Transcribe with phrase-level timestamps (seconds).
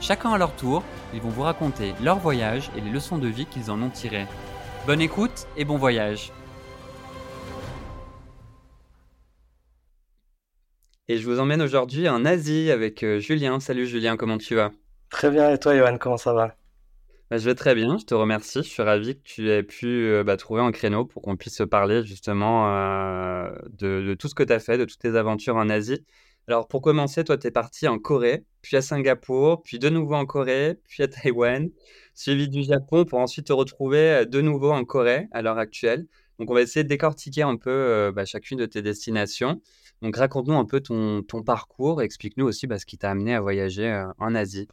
[0.00, 0.82] Chacun à leur tour,
[1.12, 4.26] ils vont vous raconter leur voyage et les leçons de vie qu'ils en ont tirées.
[4.86, 6.32] Bonne écoute et bon voyage
[11.08, 13.60] Et je vous emmène aujourd'hui en Asie avec euh, Julien.
[13.60, 14.70] Salut Julien, comment tu vas?
[15.10, 16.54] Très bien, et toi Johan, comment ça va?
[17.30, 18.62] Bah, Je vais très bien, je te remercie.
[18.62, 21.60] Je suis ravi que tu aies pu euh, bah, trouver un créneau pour qu'on puisse
[21.70, 25.56] parler justement euh, de, de, tout ce que tu as fait, de toutes tes aventures
[25.56, 26.06] en Asie.
[26.46, 30.14] Alors pour commencer, toi, tu es parti en Corée, puis à Singapour, puis de nouveau
[30.14, 31.70] en Corée, puis à Taïwan,
[32.14, 36.06] suivi du Japon pour ensuite te retrouver de nouveau en Corée à l'heure actuelle.
[36.38, 39.60] Donc on va essayer de décortiquer un peu bah, chacune de tes destinations.
[40.02, 43.40] Donc raconte-nous un peu ton, ton parcours, explique-nous aussi bah, ce qui t'a amené à
[43.40, 44.68] voyager en Asie.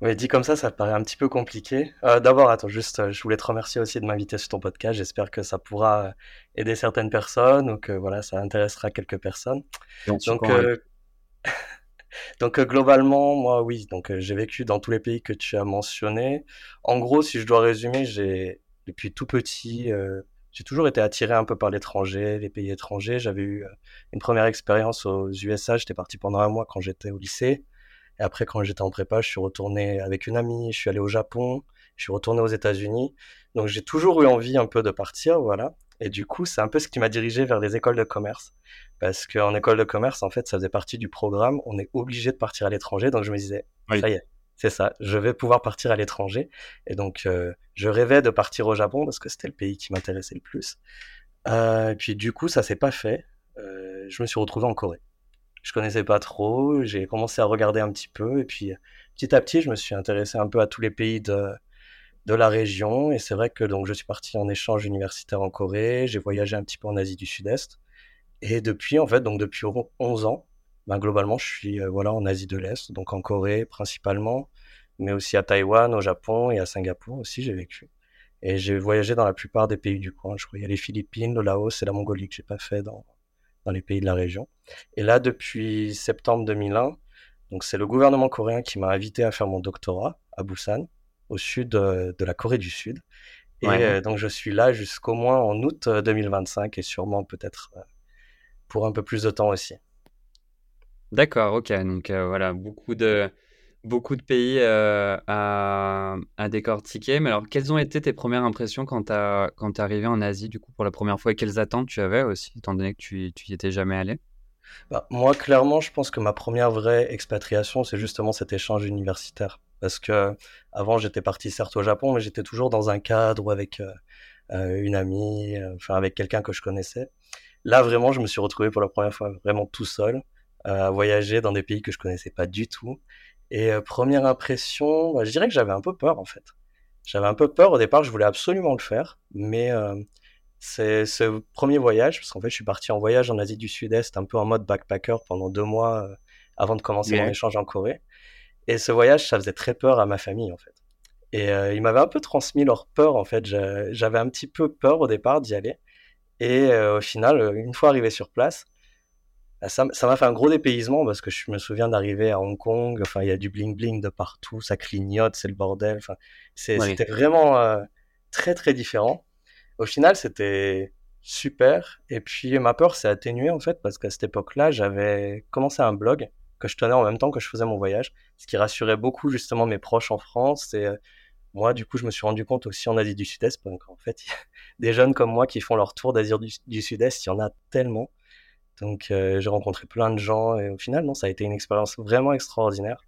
[0.00, 1.92] Oui, dit comme ça, ça paraît un petit peu compliqué.
[2.04, 4.96] Euh, D'abord, attends, juste, je voulais te remercier aussi de m'inviter sur ton podcast.
[4.96, 6.14] J'espère que ça pourra
[6.54, 9.62] aider certaines personnes ou que voilà, ça intéressera quelques personnes.
[10.06, 10.76] Donc, euh...
[12.40, 13.86] donc globalement, moi, oui.
[13.90, 16.44] Donc j'ai vécu dans tous les pays que tu as mentionnés.
[16.84, 19.92] En gros, si je dois résumer, j'ai depuis tout petit
[20.58, 23.20] j'ai toujours été attiré un peu par l'étranger, les pays étrangers.
[23.20, 23.64] J'avais eu
[24.12, 25.76] une première expérience aux USA.
[25.76, 27.64] J'étais parti pendant un mois quand j'étais au lycée.
[28.18, 30.72] Et après, quand j'étais en prépa, je suis retourné avec une amie.
[30.72, 31.62] Je suis allé au Japon.
[31.96, 33.14] Je suis retourné aux États-Unis.
[33.54, 35.76] Donc, j'ai toujours eu envie un peu de partir, voilà.
[36.00, 38.54] Et du coup, c'est un peu ce qui m'a dirigé vers les écoles de commerce.
[39.00, 41.60] Parce qu'en école de commerce, en fait, ça faisait partie du programme.
[41.66, 43.10] On est obligé de partir à l'étranger.
[43.10, 44.26] Donc, je me disais, ça y est,
[44.56, 46.50] c'est ça, je vais pouvoir partir à l'étranger.
[46.86, 49.92] Et donc, euh, je rêvais de partir au Japon parce que c'était le pays qui
[49.92, 50.78] m'intéressait le plus.
[51.48, 53.24] Euh, et puis, du coup, ça s'est pas fait.
[53.58, 55.00] Euh, je me suis retrouvé en Corée.
[55.62, 58.72] Je connaissais pas trop, j'ai commencé à regarder un petit peu, et puis
[59.16, 61.50] petit à petit, je me suis intéressé un peu à tous les pays de,
[62.26, 63.12] de la région.
[63.12, 66.56] Et c'est vrai que donc je suis parti en échange universitaire en Corée, j'ai voyagé
[66.56, 67.78] un petit peu en Asie du Sud-Est.
[68.42, 69.66] Et depuis, en fait, donc depuis
[69.98, 70.46] 11 ans,
[70.88, 74.48] ben, globalement, je suis euh, voilà, en Asie de l'Est, donc en Corée principalement,
[74.98, 77.90] mais aussi à Taïwan, au Japon et à Singapour aussi, j'ai vécu.
[78.42, 80.36] Et j'ai voyagé dans la plupart des pays du coin.
[80.38, 82.58] Je crois qu'il y a les Philippines, le Laos et la Mongolie que j'ai pas
[82.58, 83.04] fait dans,
[83.66, 84.48] dans les pays de la région.
[84.96, 86.96] Et là, depuis septembre 2001,
[87.50, 90.88] donc c'est le gouvernement coréen qui m'a invité à faire mon doctorat à Busan,
[91.28, 93.00] au sud de, de la Corée du Sud.
[93.62, 97.80] Et euh, donc je suis là jusqu'au moins en août 2025 et sûrement peut-être euh,
[98.68, 99.74] pour un peu plus de temps aussi.
[101.12, 101.72] D'accord, ok.
[101.84, 103.30] Donc euh, voilà, beaucoup de,
[103.84, 107.20] beaucoup de pays euh, à, à, décortiquer.
[107.20, 110.60] Mais alors, quelles ont été tes premières impressions quand tu es arrivé en Asie, du
[110.60, 111.32] coup, pour la première fois?
[111.32, 114.20] Et quelles attentes tu avais aussi, étant donné que tu, tu y étais jamais allé?
[114.90, 119.60] Bah, Moi, clairement, je pense que ma première vraie expatriation, c'est justement cet échange universitaire.
[119.80, 120.36] Parce que
[120.72, 123.80] avant, j'étais parti certes au Japon, mais j'étais toujours dans un cadre ou avec
[124.50, 127.10] euh, une amie, enfin avec quelqu'un que je connaissais.
[127.64, 130.22] Là, vraiment, je me suis retrouvé pour la première fois vraiment tout seul
[130.64, 133.00] à voyager dans des pays que je connaissais pas du tout.
[133.50, 136.44] Et euh, première impression, bah, je dirais que j'avais un peu peur en fait.
[137.04, 139.94] J'avais un peu peur au départ, je voulais absolument le faire, mais euh,
[140.58, 143.68] c'est ce premier voyage, parce qu'en fait je suis parti en voyage en Asie du
[143.68, 146.14] Sud-Est, un peu en mode backpacker pendant deux mois euh,
[146.58, 148.02] avant de commencer mon échange en Corée.
[148.68, 150.74] Et ce voyage, ça faisait très peur à ma famille en fait.
[151.32, 153.44] Et euh, ils m'avaient un peu transmis leur peur en fait.
[153.46, 155.78] J'avais un petit peu peur au départ d'y aller.
[156.40, 158.66] Et euh, au final, une fois arrivé sur place,
[159.60, 162.56] bah, ça m'a fait un gros dépaysement parce que je me souviens d'arriver à Hong
[162.56, 165.96] Kong, enfin il y a du bling bling de partout, ça clignote, c'est le bordel,
[165.96, 166.14] enfin
[166.54, 167.82] c'était vraiment euh,
[168.30, 169.24] très très différent.
[169.78, 174.22] Au final, c'était super et puis ma peur s'est atténuée en fait parce qu'à cette
[174.24, 177.76] époque-là, j'avais commencé un blog que je tenais en même temps que je faisais mon
[177.76, 180.96] voyage, ce qui rassurait beaucoup justement mes proches en France et euh,
[181.54, 184.22] moi, du coup, je me suis rendu compte aussi en Asie du Sud-Est, qu'en fait,
[184.78, 187.40] des jeunes comme moi qui font leur tour d'Asie du, du Sud-Est, il y en
[187.40, 188.10] a tellement.
[188.80, 191.52] Donc euh, j'ai rencontré plein de gens et au final, non, ça a été une
[191.52, 192.98] expérience vraiment extraordinaire.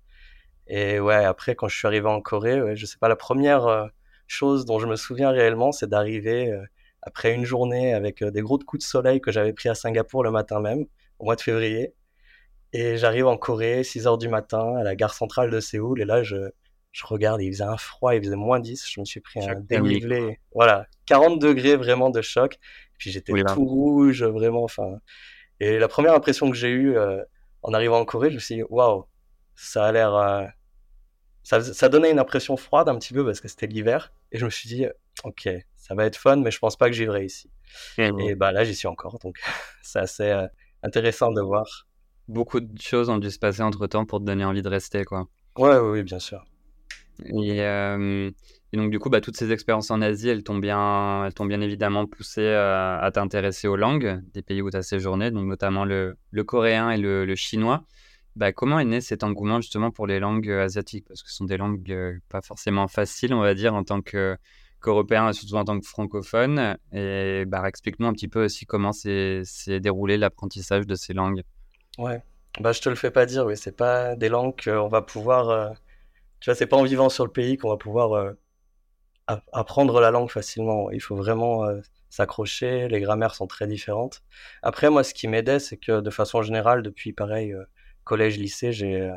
[0.67, 3.67] Et ouais, après, quand je suis arrivé en Corée, ouais, je sais pas, la première,
[3.67, 3.87] euh,
[4.26, 6.56] chose dont je me souviens réellement, c'est d'arriver
[7.02, 10.31] après une journée avec des gros coups de soleil que j'avais pris à Singapour le
[10.31, 10.87] matin même,
[11.19, 11.94] au mois de février.
[12.72, 16.00] Et j'arrive en Corée, 6 heures du matin, à la gare centrale de Séoul.
[16.00, 16.50] Et là, je,
[16.93, 18.88] je regarde, il faisait un froid, il faisait moins 10.
[18.88, 20.38] Je me suis pris un dénivelé.
[20.55, 22.58] Voilà, 40 degrés vraiment de choc.
[22.99, 24.64] Puis j'étais tout rouge, vraiment.
[24.64, 24.99] Enfin,
[25.58, 27.22] et la première impression que j'ai eue euh,
[27.62, 29.06] en arrivant en Corée, je me suis dit, waouh,
[29.55, 30.14] ça a l'air.
[30.14, 30.46] Euh,
[31.43, 34.12] ça, ça, donnait une impression froide un petit peu parce que c'était l'hiver.
[34.32, 34.87] Et je me suis dit,
[35.25, 37.50] ok, ça va être fun, mais je pense pas que j'y vivrai ici.
[37.99, 39.19] Et, bah là, j'y suis encore.
[39.19, 39.40] Donc,
[39.82, 40.46] c'est assez euh,
[40.82, 41.87] intéressant de voir.
[42.31, 45.05] Beaucoup de choses ont dû se passer entre temps pour te donner envie de rester,
[45.05, 45.27] quoi.
[45.59, 46.44] Ouais, oui, bien sûr.
[47.27, 47.61] Et,
[48.73, 51.44] et donc, du coup, bah, toutes ces expériences en Asie, elles t'ont bien, elles t'ont
[51.44, 55.47] bien évidemment poussé euh, à t'intéresser aux langues des pays où tu as séjourné, donc
[55.47, 57.85] notamment le, le coréen et le, le chinois.
[58.37, 61.06] Bah, comment est né cet engouement justement pour les langues euh, asiatiques?
[61.09, 64.03] Parce que ce sont des langues euh, pas forcément faciles, on va dire, en tant
[64.03, 64.37] que,
[64.81, 66.76] qu'européen et surtout en tant que francophone.
[66.93, 69.43] Et bah, explique-nous un petit peu aussi comment s'est,
[69.81, 71.43] déroulé l'apprentissage de ces langues.
[72.00, 72.20] Ouais,
[72.61, 75.75] bah, je te le fais pas dire, oui, c'est pas des langues qu'on va pouvoir.
[76.41, 78.35] Tu vois, c'est pas en vivant sur le pays qu'on va pouvoir
[79.52, 80.91] apprendre la langue facilement.
[80.91, 82.88] Il faut vraiment euh, s'accrocher.
[82.88, 84.23] Les grammaires sont très différentes.
[84.62, 87.64] Après, moi, ce qui m'aidait, c'est que de façon générale, depuis pareil, euh,
[88.05, 89.12] collège, lycée, euh,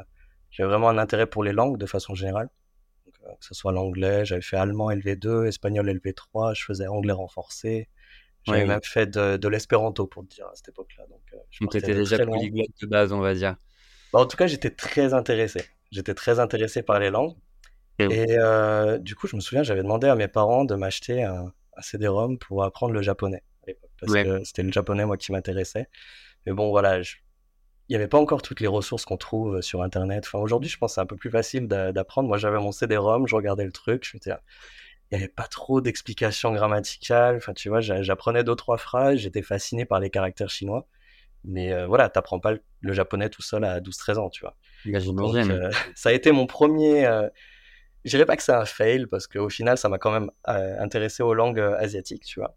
[0.51, 2.49] j'ai vraiment un intérêt pour les langues de façon générale.
[3.39, 7.89] que ce soit l'anglais, j'avais fait allemand LV2, espagnol LV3, je faisais anglais renforcé.
[8.45, 11.05] J'avais même fait de, l'espéranto pour te dire à cette époque-là.
[11.09, 13.55] Donc, je étais déjà polyglotte de base, on va dire.
[14.11, 15.63] Bah, en tout cas, j'étais très intéressé.
[15.91, 17.35] J'étais très intéressé par les langues.
[17.99, 21.53] Et euh, du coup, je me souviens, j'avais demandé à mes parents de m'acheter un,
[21.77, 25.31] un CD-ROM pour apprendre le japonais à l'époque, parce que c'était le japonais moi qui
[25.31, 25.87] m'intéressait.
[26.45, 27.05] Mais bon, voilà, il
[27.89, 30.23] n'y avait pas encore toutes les ressources qu'on trouve sur Internet.
[30.25, 32.27] Enfin, aujourd'hui, je pense que c'est un peu plus facile d'apprendre.
[32.27, 34.35] Moi, j'avais mon CD-ROM, je regardais le truc, je me disais,
[35.11, 37.37] il n'y avait pas trop d'explications grammaticales.
[37.37, 40.87] Enfin, tu vois, j'apprenais deux trois phrases, j'étais fasciné par les caractères chinois.
[41.45, 44.55] Mais euh, voilà, t'apprends pas le, japonais tout seul à 12-13 ans, tu vois.
[44.85, 47.29] Donc, euh, ça a été mon premier euh,
[48.05, 50.79] je dirais pas que c'est un fail parce qu'au final, ça m'a quand même euh,
[50.79, 52.55] intéressé aux langues euh, asiatiques, tu vois.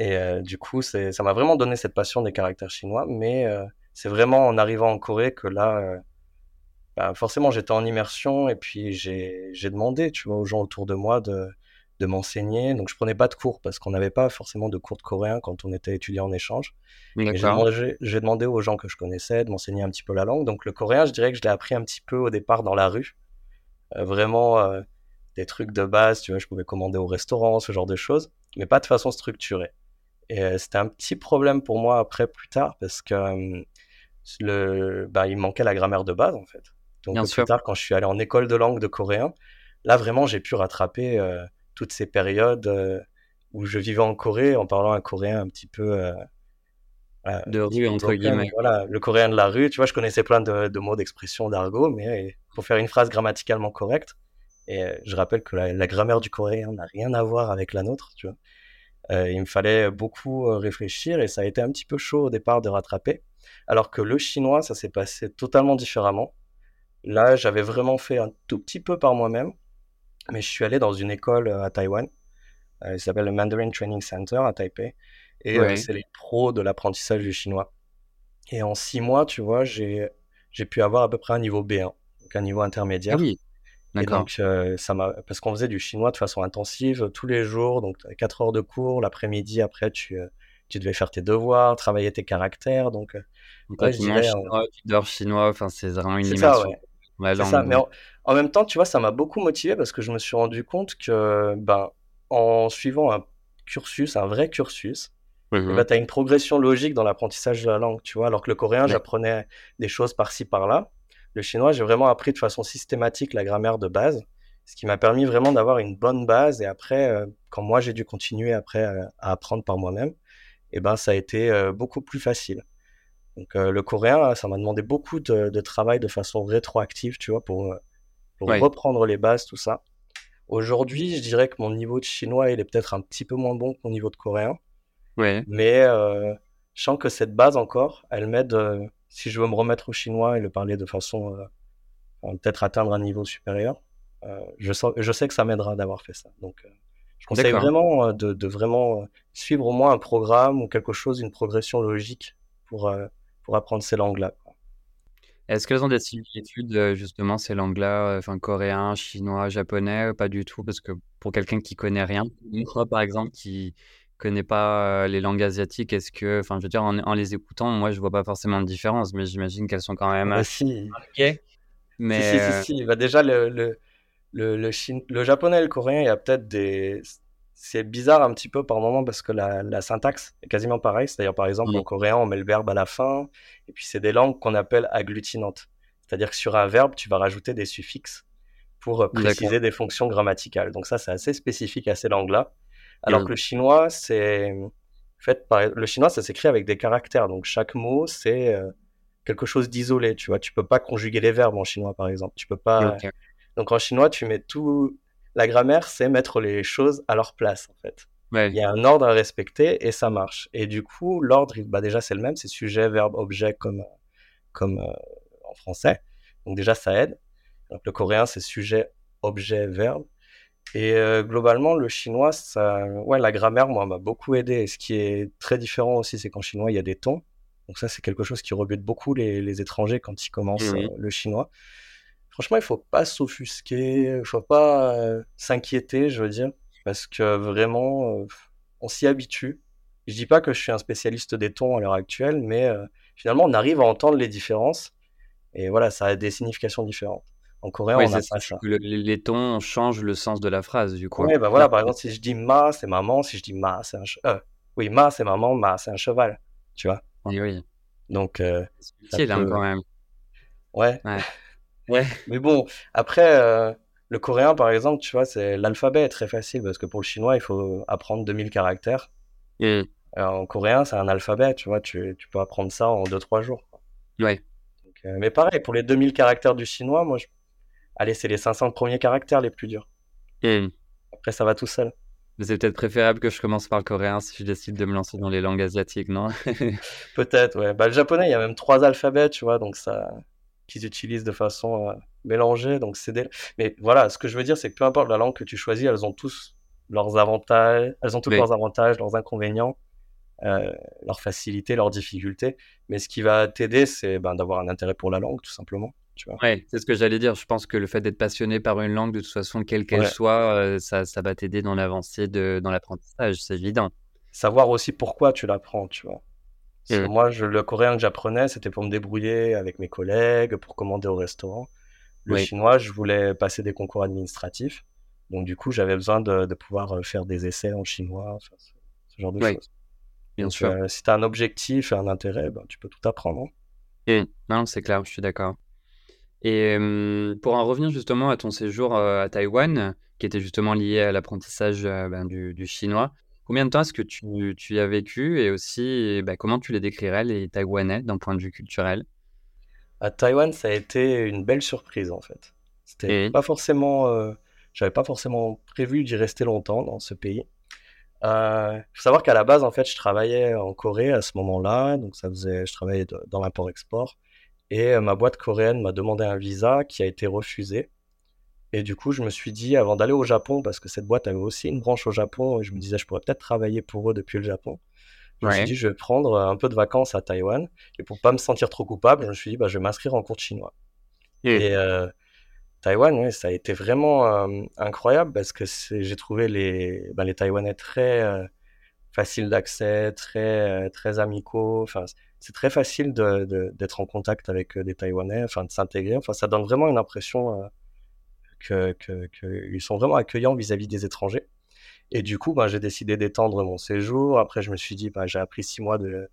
[0.00, 3.04] Et du coup, ça m'a vraiment donné cette passion des caractères chinois.
[3.08, 3.48] Mais
[3.94, 6.00] c'est vraiment en arrivant en Corée que là,
[6.96, 10.86] bah, forcément, j'étais en immersion et puis j'ai, j'ai demandé, tu vois, aux gens autour
[10.86, 11.48] de moi de,
[12.00, 12.74] de m'enseigner.
[12.74, 15.40] Donc, je prenais pas de cours parce qu'on n'avait pas forcément de cours de coréen
[15.40, 16.74] quand on était étudiant en échange.
[17.16, 20.46] J'ai demandé, aux gens que je connaissais de m'enseigner un petit peu la langue.
[20.46, 22.74] Donc, le coréen, je dirais que je l'ai appris un petit peu au départ dans
[22.74, 23.16] la rue
[23.96, 24.82] euh, vraiment euh,
[25.36, 28.30] des trucs de base, tu vois, je pouvais commander au restaurant, ce genre de choses,
[28.56, 29.70] mais pas de façon structurée.
[30.28, 33.64] Et euh, c'était un petit problème pour moi après, plus tard, parce que
[34.40, 36.62] le, bah, il manquait la grammaire de base, en fait.
[37.04, 39.32] Donc, plus tard, quand je suis allé en école de langue de coréen,
[39.84, 41.18] là, vraiment, j'ai pu rattraper
[41.78, 42.68] toutes ces périodes
[43.52, 46.12] où je vivais en Corée en parlant un coréen un petit peu.
[47.46, 48.50] de rue, entre guillemets.
[48.52, 51.48] Voilà, le coréen de la rue, tu vois, je connaissais plein de, de mots, d'expressions,
[51.48, 54.16] d'argot, mais pour faire une phrase grammaticalement correcte.
[54.68, 57.82] Et euh, je rappelle que la, grammaire du coréen n'a rien à voir avec la
[57.82, 58.36] nôtre, tu vois.
[59.10, 62.24] Euh, il me fallait beaucoup euh, réfléchir et ça a été un petit peu chaud
[62.24, 63.22] au départ de rattraper.
[63.66, 66.34] Alors que le chinois, ça s'est passé totalement différemment.
[67.04, 69.52] Là, j'avais vraiment fait un tout petit peu par moi-même,
[70.32, 72.06] mais je suis allé dans une école à Taïwan.
[72.86, 74.94] il s'appelle le Mandarin Training Center à Taipei.
[75.44, 77.72] Et c'est les pros de l'apprentissage du chinois.
[78.50, 80.10] Et en six mois, tu vois, j'ai
[80.70, 81.92] pu avoir à peu près un niveau B1
[82.36, 83.16] un niveau intermédiaire.
[83.18, 83.38] Ah oui.
[83.94, 84.18] D'accord.
[84.18, 87.80] donc, euh, ça m'a, parce qu'on faisait du chinois de façon intensive tous les jours,
[87.80, 90.26] donc 4 heures de cours, l'après-midi, après, tu, euh,
[90.68, 93.22] tu devais faire tes devoirs, travailler tes caractères, donc, euh,
[93.80, 97.34] ouais, je dirais, chinois, tu dors chinois, enfin, c'est vraiment une c'est ça, ouais.
[97.34, 97.88] c'est ça, mais en,
[98.34, 100.96] même temps, tu vois, ça m'a beaucoup motivé parce que je me suis rendu compte
[100.96, 101.90] que, ben,
[102.30, 103.24] en suivant un
[103.66, 105.12] cursus, un vrai cursus,
[105.52, 108.42] eh ben, tu as une progression logique dans l'apprentissage de la langue, tu vois, alors
[108.42, 109.46] que le coréen, j'apprenais
[109.78, 110.90] des choses par-ci, par-là.
[111.34, 114.22] Le chinois, j'ai vraiment appris de façon systématique la grammaire de base,
[114.66, 116.60] ce qui m'a permis vraiment d'avoir une bonne base.
[116.60, 120.08] Et après, euh, quand moi j'ai dû continuer après euh, à apprendre par moi-même,
[120.70, 122.62] et eh ben ça a été euh, beaucoup plus facile.
[123.36, 127.72] Donc le coréen, ça m'a demandé beaucoup de, travail de façon rétroactive, tu vois, pour,
[128.40, 129.82] reprendre les bases, tout ça.
[130.48, 133.54] Aujourd'hui, je dirais que mon niveau de chinois, il est peut-être un petit peu moins
[133.54, 134.58] bon que mon niveau de coréen.
[135.16, 135.44] Ouais.
[135.46, 138.54] Mais je sens que cette base encore, elle m'aide
[139.08, 142.92] si je veux me remettre au chinois et le parler de façon euh, peut-être atteindre
[142.92, 143.80] un niveau supérieur,
[144.24, 146.28] euh, je, je sais que ça m'aidera d'avoir fait ça.
[146.40, 146.68] Donc, euh,
[147.18, 151.32] je conseille vraiment de, de, vraiment suivre au moins un programme ou quelque chose, une
[151.32, 152.94] progression logique pour,
[153.42, 154.34] pour apprendre ces langues-là.
[155.48, 160.12] Est-ce qu'elles ont des similitudes, justement, ces langues-là, enfin coréen, chinois, japonais?
[160.14, 163.74] Pas du tout, parce que pour quelqu'un qui connaît rien, moi, par exemple, qui
[164.18, 167.92] connaît pas les langues asiatiques, est-ce que, enfin, je veux dire, en, les écoutant, moi,
[167.92, 170.90] je vois pas forcément de différence, mais j'imagine qu'elles sont quand même bah, si.
[171.98, 172.84] Mais si, si, si, si.
[172.84, 173.78] Bah, déjà, le, le,
[174.32, 177.00] le, le, japonais et le coréen, il y a peut-être des.
[177.60, 181.08] C'est bizarre un petit peu par moment parce que la, la syntaxe est quasiment pareille.
[181.08, 183.28] C'est-à-dire, par exemple, en coréen, on met le verbe à la fin,
[183.66, 185.68] et puis c'est des langues qu'on appelle agglutinantes.
[186.06, 188.24] C'est-à-dire que sur un verbe, tu vas rajouter des suffixes
[188.78, 190.70] pour préciser des fonctions grammaticales.
[190.70, 192.54] Donc ça, c'est assez spécifique à ces langues-là.
[193.02, 194.54] Alors que le chinois, c'est
[195.18, 195.66] fait par...
[195.66, 197.26] le chinois, ça s'écrit avec des caractères.
[197.26, 198.70] Donc chaque mot, c'est euh,
[199.24, 200.14] quelque chose d'isolé.
[200.14, 202.34] Tu vois, tu peux pas conjuguer les verbes en chinois, par exemple.
[202.36, 202.96] Tu peux pas.
[203.56, 204.96] Donc en chinois, tu mets tout.
[205.34, 208.08] La grammaire, c'est mettre les choses à leur place, en fait.
[208.32, 210.48] Il y a un ordre à respecter et ça marche.
[210.52, 212.36] Et du coup, l'ordre, bah déjà, c'est le même.
[212.36, 213.84] C'est sujet, verbe, objet, comme,
[214.52, 214.92] comme euh,
[215.48, 216.02] en français.
[216.44, 217.18] Donc déjà, ça aide.
[217.70, 218.90] Donc le coréen, c'est sujet,
[219.22, 220.04] objet, verbe.
[220.74, 224.54] Et euh, globalement, le chinois, ça, ouais, la grammaire, moi, m'a beaucoup aidé.
[224.56, 227.22] Et ce qui est très différent aussi, c'est qu'en chinois, il y a des tons.
[227.66, 230.76] Donc ça, c'est quelque chose qui rebute beaucoup les, les étrangers quand ils commencent mmh
[230.76, 231.50] euh, le chinois.
[232.38, 236.52] Franchement, il faut pas s'offusquer, il faut pas euh, s'inquiéter, je veux dire,
[236.84, 238.24] parce que vraiment,
[238.80, 239.60] on s'y habitue.
[240.06, 242.70] Je dis pas que je suis un spécialiste des tons à l'heure actuelle, mais
[243.16, 244.92] finalement, on arrive à entendre les différences.
[245.52, 247.24] Et voilà, ça a des significations différentes.
[247.60, 248.36] En coréen, on a ça.
[248.62, 251.24] les tons changent le sens de la phrase, du coup.
[251.24, 253.82] Oui, bah voilà, par exemple, si je dis ma, c'est maman, si je dis ma,
[253.82, 254.36] c'est un cheval.
[254.36, 254.40] Euh,
[254.76, 256.38] oui, ma, c'est maman, ma, c'est un cheval,
[256.76, 257.02] tu vois.
[257.24, 257.64] Oui, oui.
[258.08, 258.38] Donc.
[258.38, 258.64] Euh,
[259.10, 259.80] c'est hein, quand même.
[260.72, 261.00] Ouais.
[261.04, 261.18] Ouais.
[261.88, 263.72] Mais bon, après, euh,
[264.08, 267.04] le coréen, par exemple, tu vois, c'est l'alphabet est très facile parce que pour le
[267.04, 269.10] chinois, il faut apprendre 2000 caractères.
[269.60, 269.82] Mmh.
[270.16, 273.62] en coréen, c'est un alphabet, tu vois, tu, tu peux apprendre ça en 2-3 jours.
[274.20, 274.40] Ouais.
[275.04, 277.26] mais pareil, pour les 2000 caractères du chinois, moi, je
[277.96, 279.88] allez, c'est les 500 premiers caractères les plus durs.
[280.42, 280.68] Hmm.
[281.12, 281.92] Après, ça va tout seul.
[282.38, 284.94] Mais c'est peut-être préférable que je commence par le coréen si je décide de me
[284.94, 286.28] lancer dans les langues asiatiques, non?
[287.16, 287.74] Peut-être, ouais.
[287.74, 290.12] Bah, le japonais, il y a même trois alphabets, tu vois, donc ça
[290.68, 291.94] qu'ils utilisent de façon euh,
[292.24, 293.28] mélangée, donc c'est des...
[293.58, 295.56] Mais voilà, ce que je veux dire, c'est que peu importe la langue que tu
[295.56, 296.54] choisis, elles ont tous
[296.90, 299.76] leurs avantages, elles ont tous leurs avantages, leurs inconvénients,
[300.44, 300.72] euh,
[301.04, 302.56] leurs facilités, leurs difficultés.
[302.88, 305.92] Mais ce qui va t'aider, c'est ben, d'avoir un intérêt pour la langue, tout simplement.
[306.42, 307.34] Ouais, c'est ce que j'allais dire.
[307.34, 310.06] Je pense que le fait d'être passionné par une langue, de toute façon, quelle qu'elle
[310.06, 313.90] soit, euh, ça, ça va t'aider dans l'avancée de, dans l'apprentissage, c'est évident.
[314.32, 316.22] Savoir aussi pourquoi tu l'apprends, tu vois.
[316.90, 321.08] Moi, je, le coréen que j'apprenais, c'était pour me débrouiller avec mes collègues, pour commander
[321.08, 321.68] au restaurant.
[322.24, 324.84] Le chinois, je voulais passer des concours administratifs.
[325.30, 329.20] Donc, du coup, j'avais besoin de, de, pouvoir euh, faire des essais en chinois, ce,
[329.20, 329.70] genre de choses.
[330.36, 330.70] Bien sûr.
[330.70, 333.48] Euh, si tu as un objectif et un intérêt, ben, tu peux tout apprendre.
[334.06, 334.22] Hein.
[334.22, 334.26] Mmh.
[334.48, 335.56] Non, c'est clair, je suis d'accord.
[336.42, 336.78] Et
[337.42, 341.82] pour en revenir justement à ton séjour à Taïwan, qui était justement lié à l'apprentissage
[341.82, 343.12] ben, du, chinois,
[343.48, 346.72] combien de temps est-ce que tu, tu, y as vécu et aussi bah, comment tu
[346.72, 349.04] les décrirais, les Taïwanais, d'un point de vue culturel?
[350.00, 352.54] À Taïwan, ça a été une belle surprise en fait.
[352.84, 354.32] C'était pas forcément,
[354.72, 357.44] j'avais pas forcément prévu d'y rester longtemps dans ce pays.
[358.22, 361.96] Il faut savoir qu'à la base, en fait, je travaillais en Corée à ce moment-là,
[361.96, 364.16] donc ça faisait, je travaillais dans l'import-export.
[364.70, 367.90] Et euh, ma boîte coréenne m'a demandé un visa qui a été refusé.
[368.72, 371.26] Et du coup, je me suis dit, avant d'aller au Japon, parce que cette boîte
[371.26, 374.10] avait aussi une branche au Japon, et je me disais, je pourrais peut-être travailler pour
[374.10, 374.78] eux depuis le Japon.
[375.40, 377.68] Je me suis dit, je vais prendre un peu de vacances à Taïwan.
[377.98, 380.14] Et pour pas me sentir trop coupable, je me suis dit, bah, je vais m'inscrire
[380.14, 380.74] en cours de chinois.
[381.44, 382.08] Et euh,
[382.80, 387.74] Taïwan, ça a été vraiment euh, incroyable parce que j'ai trouvé les, bah, les Taïwanais
[387.74, 388.48] très
[389.12, 391.82] faciles d'accès, très, très amicaux.
[391.82, 392.04] Enfin,
[392.40, 396.16] c'est très facile d'être en contact avec euh, des Taïwanais, enfin de s'intégrer.
[396.16, 397.66] Enfin, ça donne vraiment une impression euh,
[398.58, 398.94] qu'ils
[399.40, 401.46] que, sont vraiment accueillants vis-à-vis des étrangers.
[402.10, 404.38] Et du coup, ben, j'ai décidé d'étendre mon séjour.
[404.38, 406.30] Après, je me suis dit, ben, j'ai appris six mois de,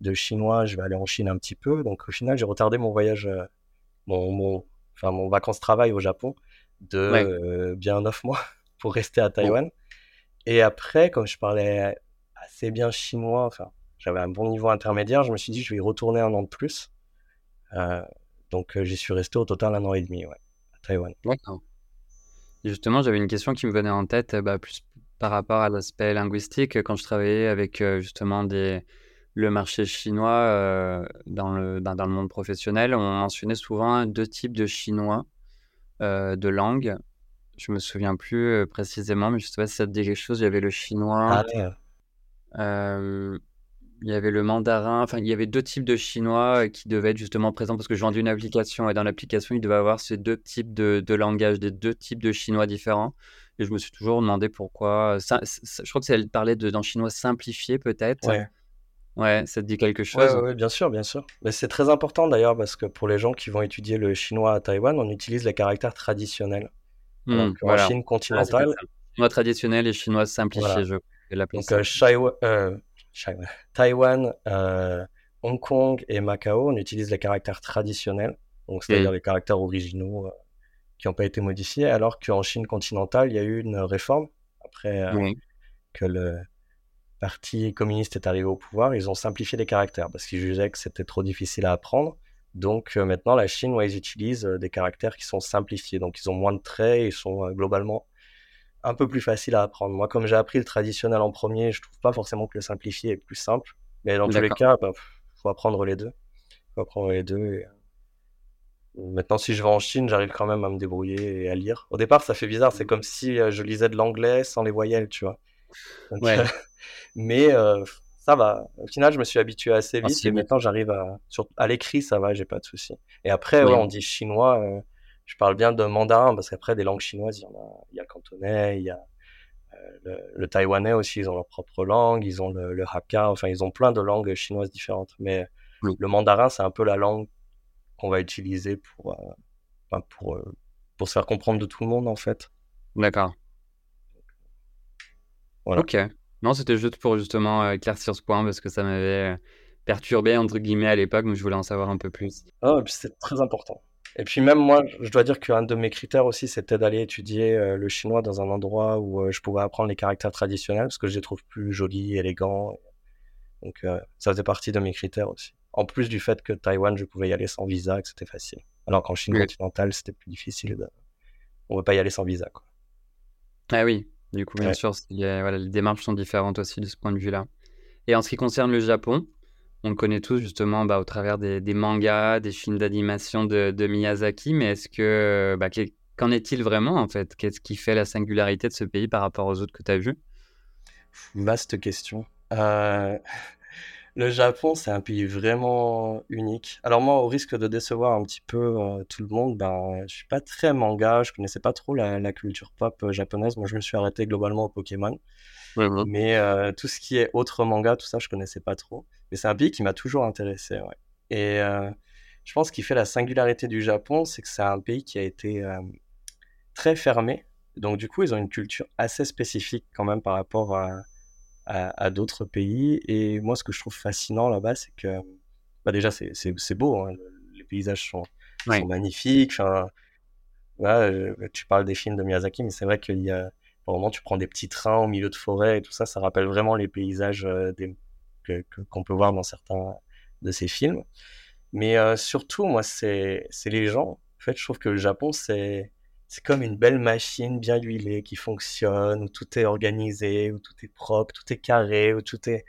[0.00, 1.82] de, chinois, je vais aller en Chine un petit peu.
[1.82, 3.44] Donc, au final, j'ai retardé mon voyage, euh,
[4.06, 4.64] mon, mon,
[4.94, 6.34] enfin, mon vacances-travail au Japon
[6.80, 8.40] de bien neuf mois
[8.78, 9.70] pour rester à Taïwan.
[10.46, 11.96] Et après, comme je parlais
[12.36, 15.24] assez bien chinois, enfin, j'avais un bon niveau intermédiaire.
[15.24, 16.92] Je me suis dit, je vais y retourner un an de plus.
[17.72, 18.02] Euh,
[18.50, 20.36] donc, euh, j'y suis resté au total un an et demi, ouais,
[20.74, 21.12] à Taïwan.
[21.24, 21.60] D'accord.
[22.66, 24.82] Justement, j'avais une question qui me venait en tête, bah, plus
[25.18, 26.76] par rapport à l'aspect linguistique.
[26.82, 28.84] Quand je travaillais avec euh, justement des,
[29.34, 34.56] le marché chinois dans, le, ben, dans le monde professionnel, on mentionnait souvent deux types
[34.56, 35.24] de chinois
[36.00, 36.96] de langue.
[37.56, 40.40] Je me souviens plus précisément, mais je sais pas si ça te dit quelque chose.
[40.40, 41.44] Il y avait le chinois.
[42.52, 42.98] Ah,
[44.02, 47.10] il y avait le mandarin, enfin, il y avait deux types de chinois qui devaient
[47.10, 50.00] être justement présents parce que je vendais une application et dans l'application, il devait avoir
[50.00, 53.14] ces deux types de, de langage, des deux types de chinois différents.
[53.58, 55.16] Et je me suis toujours demandé pourquoi.
[55.18, 58.28] Ça, je crois que c'est parlait d'un chinois simplifié peut-être.
[58.28, 58.46] Ouais.
[59.16, 60.38] Ouais, ça te dit quelque chose?
[60.42, 61.26] Oui, bien sûr, bien sûr.
[61.40, 64.52] Mais c'est très important d'ailleurs parce que pour les gens qui vont étudier le chinois
[64.52, 66.70] à Taïwan, on utilise les caractères traditionnels.
[67.24, 68.68] Mmh, en Chine continentale.
[69.14, 70.96] chinois traditionnel et chinois simplifié, je
[71.30, 71.82] la Donc, euh,
[72.44, 72.76] euh,
[73.72, 75.06] Taïwan, euh,
[75.42, 78.36] Hong Kong et Macao, on utilise les caractères traditionnels,
[78.68, 80.30] donc c'est-à-dire les caractères originaux
[80.98, 84.28] qui n'ont pas été modifiés, alors qu'en Chine continentale, il y a eu une réforme
[84.64, 85.12] après
[85.92, 86.40] que le
[87.20, 90.78] parti communiste est arrivé au pouvoir, ils ont simplifié les caractères parce qu'ils jugeaient que
[90.78, 92.16] c'était trop difficile à apprendre.
[92.54, 96.34] Donc maintenant, la Chine, ouais, ils utilisent des caractères qui sont simplifiés, donc ils ont
[96.34, 98.06] moins de traits, ils sont globalement
[98.86, 99.94] un peu plus faciles à apprendre.
[99.94, 103.12] Moi, comme j'ai appris le traditionnel en premier, je trouve pas forcément que le simplifié
[103.12, 103.72] est plus simple,
[104.04, 104.92] mais dans tous les cas, il bah,
[105.34, 106.12] faut apprendre les deux.
[106.74, 107.64] Faut apprendre les deux.
[108.96, 111.88] Maintenant, si je vais en Chine, j'arrive quand même à me débrouiller et à lire.
[111.90, 112.72] Au départ, ça fait bizarre.
[112.72, 112.86] C'est mmh.
[112.86, 115.38] comme si je lisais de l'anglais sans les voyelles, tu vois.
[116.12, 116.38] ouais.
[117.16, 117.48] mais
[118.18, 118.68] ça va.
[118.76, 121.18] Au final, je me suis habitué assez vite et maintenant, j'arrive à.
[121.56, 122.94] À l'écrit, ça va, j'ai pas de soucis.
[123.24, 124.62] Et après, on dit chinois.
[125.26, 127.84] Je parle bien de mandarin parce qu'après, des langues chinoises, il y en a.
[127.92, 129.00] Il y a le cantonais, il y a.
[130.36, 133.70] Le, taïwanais aussi, ils ont leur propre langue, ils ont le, hakka, enfin ils ont
[133.70, 135.14] plein de langues chinoises différentes.
[135.18, 135.46] Mais
[135.82, 137.28] le mandarin, c'est un peu la langue
[137.98, 139.16] qu'on va utiliser pour,
[140.08, 140.38] pour,
[140.96, 142.50] pour se faire comprendre de tout le monde en fait.
[142.94, 143.34] D'accord.
[145.66, 145.96] Ok.
[146.42, 149.36] Non, c'était juste pour justement euh, éclaircir ce point parce que ça m'avait euh,
[149.84, 152.44] perturbé entre guillemets à l'époque, mais je voulais en savoir un peu plus.
[152.62, 153.82] Ah, c'est très important.
[154.18, 157.54] Et puis même moi, je dois dire qu'un de mes critères aussi, c'était d'aller étudier
[157.54, 161.06] euh, le chinois dans un endroit où je pouvais apprendre les caractères traditionnels parce que
[161.06, 162.78] je les trouve plus jolis, élégants.
[163.62, 163.84] Donc
[164.18, 165.54] ça faisait partie de mes critères aussi.
[165.72, 168.60] En plus du fait que Taïwan, je pouvais y aller sans visa, que c'était facile.
[168.86, 170.76] Alors qu'en Chine continentale, c'était plus difficile.
[171.68, 172.48] On ne peut pas y aller sans visa.
[172.52, 172.64] Quoi.
[173.72, 177.12] Ah oui, du coup, bien sûr, voilà, les démarches sont différentes aussi de ce point
[177.12, 177.46] de vue-là.
[178.06, 179.26] Et en ce qui concerne le Japon,
[179.86, 184.52] on le connaît tous justement bah, au travers des, mangas, des films d'animation de, Miyazaki,
[184.52, 185.70] mais est-ce que bah,
[186.16, 187.36] qu'en est-il vraiment en fait?
[187.36, 189.98] Qu'est-ce qui fait la singularité de ce pays par rapport aux autres que tu as
[189.98, 190.18] vus?
[191.36, 192.26] Vaste question.
[192.52, 193.16] Euh,
[194.16, 196.80] le Japon, c'est un pays vraiment unique.
[196.82, 200.16] Alors moi, au risque de décevoir un petit peu euh, tout le monde, ben, je
[200.16, 203.56] suis pas très manga, je connaissais pas trop la, culture pop euh, japonaise.
[203.56, 205.16] Moi, je me suis arrêté globalement au Pokémon.
[206.06, 209.04] Mais euh, tout ce qui est autre manga, tout ça, je connaissais pas trop.
[209.30, 210.80] Mais c'est un pays qui m'a toujours intéressé.
[210.80, 210.96] Ouais.
[211.30, 211.58] Et
[212.44, 215.22] je pense qu'il fait la singularité du Japon, c'est que c'est un pays qui a
[215.22, 215.64] été
[216.74, 217.46] très fermé.
[217.76, 221.02] Donc du coup, ils ont une culture assez spécifique quand même par rapport à
[221.66, 223.00] à, d'autres pays.
[223.08, 225.20] Et moi, ce que je trouve fascinant là-bas, c'est que
[225.84, 227.12] bah déjà, c'est beau, hein,
[227.54, 228.24] les paysages sont,
[228.64, 229.52] sont magnifiques.
[229.60, 229.88] Enfin,
[231.52, 233.50] tu parles des films de Miyazaki, mais c'est vrai qu'il y a,
[233.84, 236.20] par moment, tu prends des petits trains au milieu de forêt et tout ça, ça
[236.20, 237.72] rappelle vraiment les paysages euh,
[238.90, 239.94] qu'on peut voir dans certains
[240.42, 241.02] de ces films.
[241.72, 244.08] Mais euh, surtout, moi, c'est les gens.
[244.38, 245.92] En fait, je trouve que le Japon, c'est
[246.28, 250.74] c'est comme une belle machine bien huilée qui fonctionne, où tout est organisé, où tout
[250.82, 252.64] est propre, tout est carré, où tout est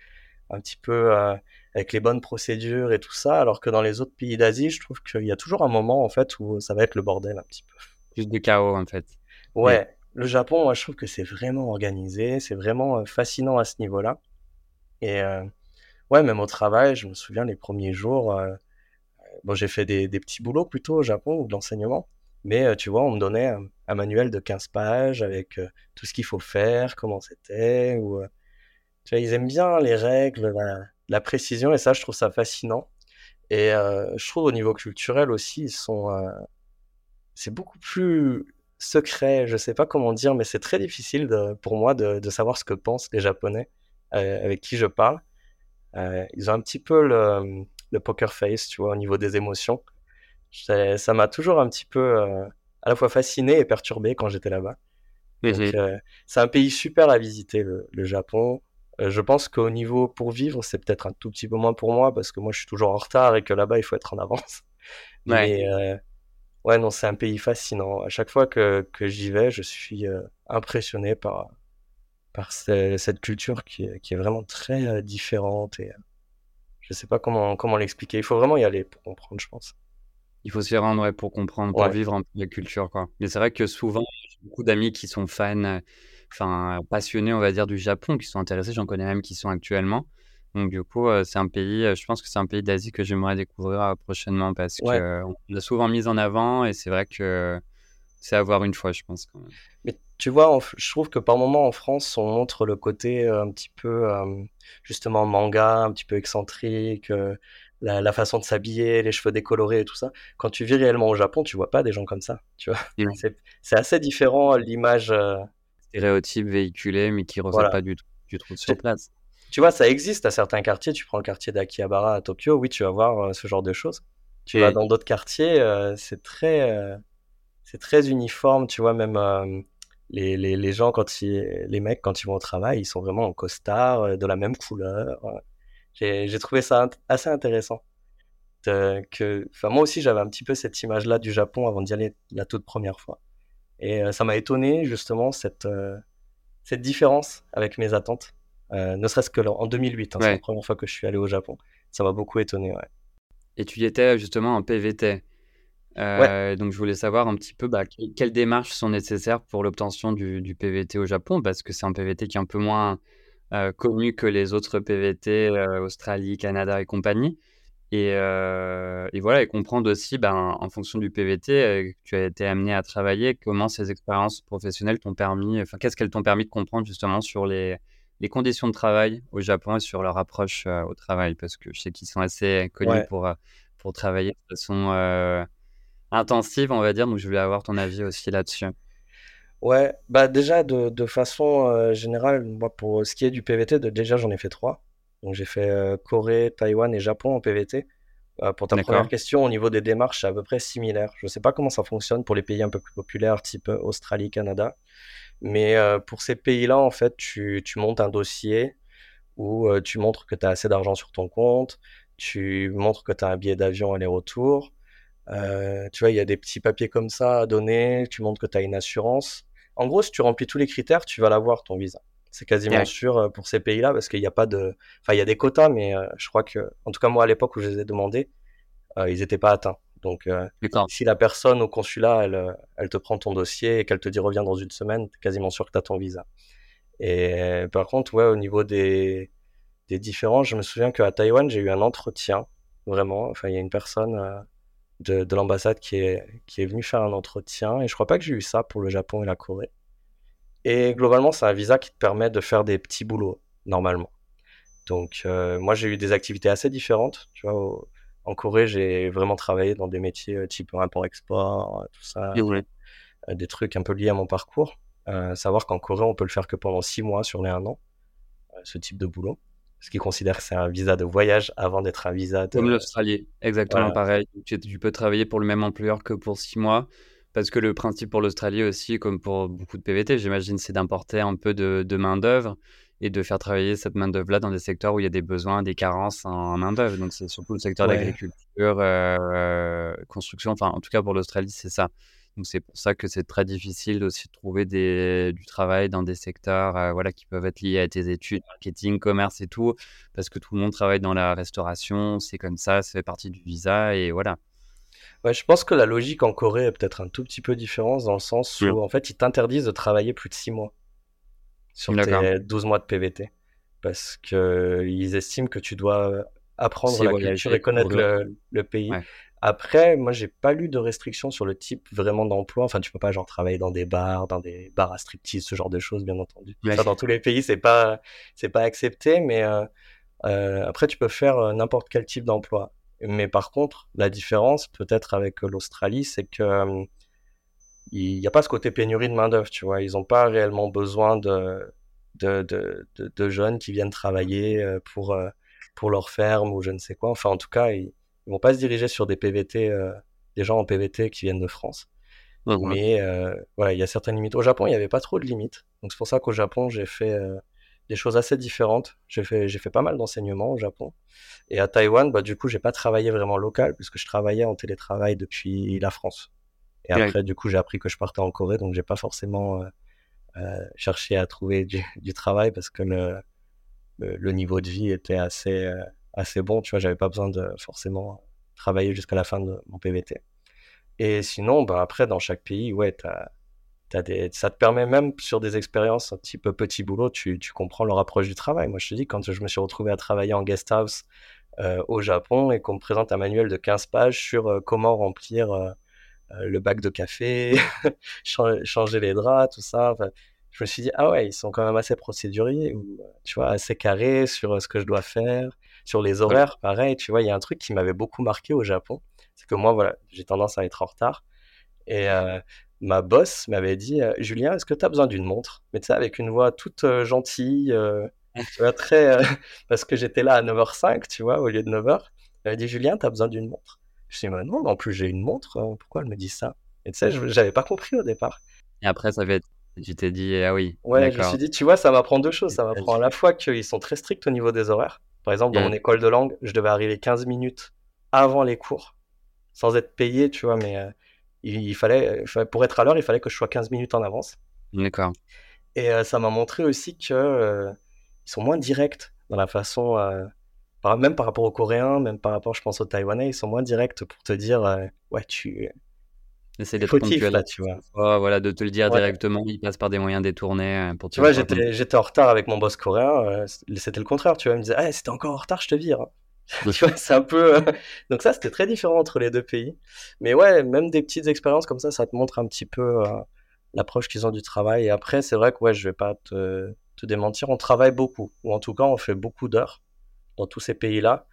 [0.50, 1.36] un petit peu euh,
[1.74, 4.80] avec les bonnes procédures et tout ça, alors que dans les autres pays d'Asie, je
[4.80, 7.38] trouve qu'il y a toujours un moment en fait où ça va être le bordel
[7.38, 7.76] un petit peu.
[8.16, 9.06] Juste du chaos en fait.
[9.56, 13.66] Ouais, le Japon, moi je trouve que c'est vraiment organisé, c'est vraiment euh, fascinant à
[13.66, 14.20] ce niveau-là.
[15.02, 15.44] Et euh,
[16.10, 18.39] ouais, même au travail, je me souviens les premiers jours,
[19.43, 22.08] bon j'ai fait des, petits boulots plutôt au Japon ou de l'enseignement.
[22.43, 23.54] Mais tu vois, on me donnait
[23.88, 25.60] un, manuel de 15 pages avec
[25.96, 27.98] tout ce qu'il faut faire, comment c'était.
[27.98, 28.22] Ou,
[29.04, 30.54] tu vois, ils aiment bien les règles,
[31.10, 32.89] la, précision, et ça, je trouve ça fascinant.
[33.50, 36.10] Et je trouve au niveau culturel aussi, ils sont.
[37.36, 38.46] c'est beaucoup plus
[38.80, 41.30] secret, je sais pas comment dire, mais c'est très difficile
[41.62, 43.70] pour moi de, savoir ce que pensent les Japonais
[44.12, 45.20] avec qui je parle.
[45.95, 49.82] Ils ont un petit peu le, le poker face, tu vois, au niveau des émotions.
[50.52, 52.45] Ça m'a toujours un petit peu euh,
[52.82, 54.78] à la fois fasciné et perturbé quand j'étais là-bas.
[55.45, 58.62] Euh, c'est un pays super à visiter, le, Japon.
[59.00, 61.93] Euh, je pense qu'au niveau pour vivre, c'est peut-être un tout petit peu moins pour
[61.93, 64.13] moi parce que moi je suis toujours en retard et que là-bas il faut être
[64.13, 64.63] en avance.
[65.26, 65.67] Mais
[66.63, 68.02] ouais, non, c'est un pays fascinant.
[68.02, 70.06] À chaque fois que, que j'y vais, je suis
[70.47, 71.50] impressionné par,
[72.38, 75.91] par cette culture qui est, qui est vraiment très différente et
[76.82, 78.19] je sais pas comment, comment l'expliquer.
[78.19, 79.73] Il faut vraiment y aller pour comprendre, je pense
[80.43, 82.89] il faut s'y rendre pour comprendre, pour vivre un peu la culture.
[82.89, 83.10] Quoi.
[83.19, 85.82] Mais c'est vrai que souvent, j'ai beaucoup d'amis qui sont fans,
[86.32, 88.71] enfin passionnés, on va dire, du Japon, qui sont intéressés.
[88.71, 90.08] J'en connais même qui sont actuellement.
[90.56, 93.36] Donc du coup, c'est un pays, je pense que c'est un pays d'Asie que j'aimerais
[93.36, 97.60] découvrir prochainement parce qu'on que l'a souvent mis en avant et c'est vrai que
[98.21, 99.52] c'est à voir une fois, je pense quand même.
[99.84, 103.52] Mais tu vois, je trouve que par moments en France, on montre le côté un
[103.52, 104.10] petit peu
[104.84, 107.12] justement manga, un petit peu excentrique,
[107.82, 110.12] la, façon de s'habiller, les cheveux décolorés et tout ça.
[110.38, 112.42] Quand tu vis réellement au Japon, tu vois pas des gens comme ça.
[112.58, 112.80] Tu vois,
[113.62, 115.14] c'est assez différent l'image.
[115.90, 119.12] Stéréotype véhiculé, mais qui ne pas du tout, du tout sur place
[119.50, 120.94] tu vois, ça existe à certains quartiers.
[120.94, 123.74] Tu prends le quartier d'Akihabara à Tokyo, oui, tu vas voir euh, ce genre de
[123.74, 124.04] choses.
[124.46, 126.98] Tu vas dans d'autres quartiers, euh, c'est très, euh,
[127.66, 128.68] c'est très uniforme.
[128.68, 129.66] Tu vois, même
[130.10, 133.02] les, les, les, gens, quand ils, les mecs, quand ils vont au travail, ils sont
[133.02, 135.20] vraiment en costard, de la même couleur.
[135.93, 137.84] J'ai trouvé ça assez intéressant.
[138.63, 142.46] que, moi aussi, j'avais un petit peu cette image-là du Japon avant d'y aller la
[142.46, 143.20] toute première fois.
[143.80, 145.67] Et ça m'a étonné, justement, cette,
[146.63, 148.34] cette différence avec mes attentes.
[148.74, 151.17] Euh, ne serait-ce que en 2008, hein, c'est la première fois que je suis allé
[151.17, 151.58] au Japon.
[151.91, 152.72] Ça m'a beaucoup étonné.
[152.72, 152.88] Ouais.
[153.56, 155.24] Et tu y étais justement en PVT.
[155.98, 157.84] Euh, donc je voulais savoir un petit peu bah,
[158.16, 162.28] quelles démarches sont nécessaires pour l'obtention du, PVT au Japon, parce que c'est un PVT
[162.28, 163.00] qui est un peu moins
[163.54, 165.50] euh, connu que les autres PVT,
[165.82, 167.40] Australie, Canada et compagnie.
[167.94, 172.46] Et, et, voilà, et comprendre aussi, ben, en fonction du PVT que tu as été
[172.46, 176.50] amené à travailler, comment ces expériences professionnelles t'ont permis, enfin, qu'est-ce qu'elles t'ont permis de
[176.50, 177.78] comprendre justement sur les,
[178.20, 181.70] les conditions de travail au Japon et sur leur approche euh, au travail, parce que
[181.74, 183.34] je sais qu'ils sont assez connus pour, euh,
[183.78, 185.46] pour travailler de façon euh,
[186.12, 187.08] intensive, on va dire.
[187.08, 188.65] Donc, je voulais avoir ton avis aussi là-dessus.
[189.62, 194.15] Ouais, bah déjà de, de façon générale, moi pour ce qui est du PVT, déjà
[194.15, 194.84] j'en ai fait trois.
[195.24, 197.88] Donc j'ai fait Corée, Taïwan et Japon en PVT.
[198.56, 201.12] pour ta première question, au niveau des démarches, c'est à peu près similaire.
[201.17, 203.67] Je ne sais pas comment ça fonctionne pour les pays un peu plus populaires, type
[203.67, 204.76] Australie, Canada.
[205.41, 208.76] Mais euh, pour ces pays-là, en fait, tu, tu, montes un dossier
[209.38, 211.80] où euh, tu montres que tu as assez d'argent sur ton compte,
[212.17, 214.74] tu montres que tu as un billet d'avion aller-retour.
[215.30, 218.40] Euh, tu vois, il y a des petits papiers comme ça à donner, tu montres
[218.40, 219.44] que tu as une assurance.
[219.76, 222.02] En gros, si tu remplis tous les critères, tu vas l'avoir, ton visa.
[222.32, 224.76] C'est quasiment sûr pour ces pays-là parce qu'il n'y a pas de.
[225.02, 227.28] Enfin, il y a des quotas, mais je crois que, en tout cas, moi, à
[227.28, 228.30] l'époque où je les ai demandés,
[228.98, 229.78] ils n'étaient pas atteints.
[230.02, 230.48] Donc, euh,
[230.90, 234.10] si la personne au consulat, elle, euh, elle te prend ton dossier et qu'elle te
[234.10, 236.26] dit reviens dans une semaine, tu es quasiment sûr que tu as ton visa.
[237.00, 239.32] Et par contre, ouais, au niveau des,
[239.88, 242.48] des différences, je me souviens qu'à Taïwan, j'ai eu un entretien,
[242.88, 243.30] vraiment.
[243.30, 244.40] Enfin, il y a une personne euh,
[245.00, 247.82] de, de l'ambassade qui est, qui est venue faire un entretien.
[247.82, 249.72] Et je crois pas que j'ai eu ça pour le Japon et la Corée.
[250.64, 254.12] Et globalement, c'est un visa qui te permet de faire des petits boulots, normalement.
[254.88, 257.30] Donc, moi, j'ai eu des activités assez différentes.
[257.34, 257.88] Tu vois,
[258.28, 262.34] en Corée, j'ai vraiment travaillé dans des métiers euh, type import-export, euh, tout ça.
[262.36, 262.62] Euh,
[263.34, 264.78] des trucs un peu liés à mon parcours.
[265.36, 267.80] savoir qu'en Corée, on peut le faire que pendant six mois sur les un an,
[268.64, 269.40] ce type de boulot.
[269.80, 272.58] Ce qui considère que c'est un visa de voyage avant d'être un visa de...
[272.58, 274.28] Comme l'Australie, exactement pareil.
[274.46, 276.88] Tu, peux travailler pour le même employeur que pour six mois.
[277.34, 281.20] Parce que le principe pour l'Australie aussi, comme pour beaucoup de PVT, j'imagine, c'est d'importer
[281.20, 282.58] un peu de, de main-d'œuvre
[283.00, 285.62] et de faire travailler cette main-d'œuvre-là dans des secteurs où il y a des besoins,
[285.62, 286.98] des carences en main-d'œuvre.
[286.98, 288.34] Donc, c'est surtout le secteur d'agriculture,
[288.80, 290.52] euh, construction.
[290.52, 291.90] Enfin, en tout cas, pour l'Australie, c'est ça.
[292.38, 296.04] Donc, c'est pour ça que c'est très difficile aussi de trouver des, du travail dans
[296.04, 299.73] des secteurs euh, voilà, qui peuvent être liés à tes études, marketing, commerce et tout,
[300.13, 302.19] parce que tout le monde travaille dans la restauration.
[302.19, 304.38] C'est comme ça, ça fait partie du visa et voilà.
[305.23, 308.04] Ouais, je pense que la logique en Corée est peut-être un tout petit peu différente
[308.04, 310.73] dans le sens où, en fait, ils t'interdisent de travailler plus de six mois
[311.73, 313.32] sur tes 12 mois de PVT.
[313.82, 316.26] Parce qu'ils estiment que tu dois
[316.58, 317.95] apprendre la culture et connaître
[318.52, 318.91] le, pays.
[319.41, 322.65] Après, moi, j'ai pas lu de restrictions sur le type vraiment d'emploi.
[322.65, 325.54] Enfin, tu peux pas genre travailler dans des bars, dans des bars à striptease, ce
[325.56, 326.56] genre de choses, bien entendu.
[326.63, 328.02] dans tous les pays, c'est pas,
[328.36, 329.65] c'est pas accepté, mais euh,
[330.26, 332.73] euh, après, tu peux faire euh, n'importe quel type d'emploi.
[333.02, 336.86] Mais par contre, la différence, peut-être avec l'Australie, c'est que
[337.91, 339.82] il n'y a pas ce côté pénurie de main-d'œuvre, tu vois.
[339.82, 341.73] Ils n'ont pas réellement besoin de,
[342.15, 345.17] de, de, de, jeunes qui viennent travailler pour,
[345.76, 347.12] pour leur ferme ou je ne sais quoi.
[347.12, 347.93] Enfin, en tout cas, ils
[348.28, 349.92] ne vont pas se diriger sur des PVT, euh,
[350.36, 351.90] des gens en PVT qui viennent de France.
[352.46, 353.02] Mais
[353.58, 354.36] voilà, il y a certaines limites.
[354.36, 355.66] Au Japon, il n'y avait pas trop de limites.
[355.82, 357.20] Donc c'est pour ça qu'au Japon, j'ai fait
[357.90, 358.98] des choses assez différentes.
[359.08, 360.94] J'ai fait, j'ai fait pas mal d'enseignements au Japon.
[361.50, 364.56] Et à Taïwan, bah, du coup, j'ai pas travaillé vraiment local puisque je travaillais en
[364.56, 366.32] télétravail depuis la France.
[366.90, 369.62] Et après, du coup, j'ai appris que je partais en Corée, donc j'ai pas forcément
[369.62, 369.68] euh,
[370.38, 373.20] euh, cherché à trouver du, travail parce que le,
[373.98, 375.84] le, niveau de vie était assez, euh,
[376.18, 376.62] assez bon.
[376.62, 378.22] Tu vois, j'avais pas besoin de forcément
[378.56, 380.22] travailler jusqu'à la fin de mon PVT.
[381.00, 385.14] Et sinon, bah, après, dans chaque pays, ouais, tu as, des, ça te permet même
[385.20, 388.68] sur des expériences un petit peu petit boulot, tu, tu comprends leur approche du travail.
[388.68, 391.04] Moi, je te dis, quand je me suis retrouvé à travailler en guest house
[391.60, 394.96] euh, au Japon et qu'on me présente un manuel de 15 pages sur euh, comment
[394.98, 395.72] remplir euh,
[396.42, 397.56] le bac de café,
[398.24, 399.96] changer les draps, tout ça.
[400.52, 402.76] je me suis dit, ah ouais, ils sont quand même assez procéduriers,
[403.24, 405.50] tu vois, assez carrés sur ce que je dois faire,
[405.88, 406.95] sur les horaires, pareil.
[406.97, 409.02] Tu vois, il y a un truc qui m'avait beaucoup marqué au Japon,
[409.36, 411.23] c'est que moi, voilà, j'ai tendance à être en retard.
[411.88, 412.08] Et
[412.82, 415.63] ma boss m'avait dit Julien, est-ce que tu as besoin d'une montre?
[415.73, 417.73] Mais tu sais, avec une voix toute gentille,
[418.36, 419.17] tu vois, très.
[419.69, 422.02] parce que j'étais là à 9h05, tu vois, au lieu de 9h.
[422.43, 423.80] Elle m'a dit Julien, tu as besoin d'une montre?
[424.10, 426.56] Je dis non, en plus j'ai une montre, hein, pourquoi elle me dit ça?
[426.86, 428.39] Et tu sais, j'avais pas compris au départ.
[428.82, 429.43] Et après, ça fait.
[429.84, 430.78] Tu t'es dit, ah oui.
[430.84, 432.54] Ouais, je me suis dit, tu vois, ça m'apprend deux choses.
[432.54, 435.02] Ça m'apprend à la fois qu'ils sont très stricts au niveau des horaires.
[435.28, 437.74] Par exemple, dans mon école de langue, je devais arriver 15 minutes
[438.13, 438.96] avant les cours,
[439.52, 440.78] sans être payé, tu vois, mais
[441.44, 444.38] il, fallait, pour être à l'heure, il fallait que je sois 15 minutes en avance.
[444.72, 445.12] D'accord.
[445.76, 447.74] Et euh, ça m'a montré aussi que euh,
[448.26, 450.26] ils sont moins directs dans la façon, euh,
[450.98, 453.63] même par rapport aux Coréens, même par rapport, je pense, aux Taïwanais, ils sont moins
[453.63, 454.62] directs pour te dire,
[455.12, 455.70] ouais, tu.
[456.60, 458.17] Essaye d'être ponctuel là, tu vois.
[458.17, 461.20] voilà, de te le dire directement, ils passent par des moyens détournés pour te Tu
[461.22, 464.63] vois, j'étais en retard avec mon boss coréen, c'était le contraire, tu vois, il me
[464.63, 466.08] disait, ah, c'était encore en retard, je te vire
[466.96, 467.62] c'est un peu.
[468.10, 469.76] Donc ça, c'était très différent entre les deux pays.
[470.22, 473.20] Mais ouais, même des petites expériences comme ça, ça te montre un petit peu euh,
[473.74, 474.86] l'approche qu'ils ont du travail.
[474.86, 478.32] Et après, c'est vrai que ouais, je vais pas te, te, démentir, on travaille beaucoup,
[478.43, 479.82] ou en tout cas, on fait beaucoup d'heures
[480.38, 481.28] dans tous ces pays-là.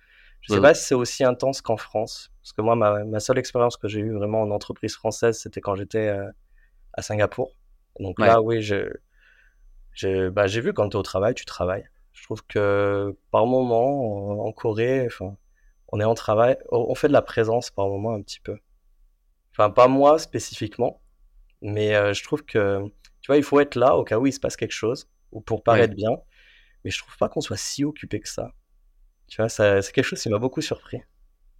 [0.44, 3.38] Je sais pas si c'est aussi intense qu'en France, parce que moi, ma, ma seule
[3.38, 6.30] expérience que j'ai eue vraiment en entreprise française, c'était quand j'étais euh,
[6.92, 7.56] à Singapour.
[7.98, 11.88] Donc là, oui, j'ai bah, vu quand tu es au travail, tu travailles.
[12.12, 15.08] Je trouve que par moment, en Corée,
[15.88, 18.58] on est en travail, on fait de la présence par moment un petit peu.
[19.52, 21.00] Enfin, pas moi spécifiquement,
[21.62, 22.84] mais euh, je trouve que,
[23.22, 25.40] tu vois, il faut être là au cas où il se passe quelque chose, ou
[25.40, 26.10] pour paraître bien.
[26.84, 28.52] Mais je trouve pas qu'on soit si occupé que ça.
[29.28, 31.00] Tu vois, c'est quelque chose qui m'a beaucoup surpris.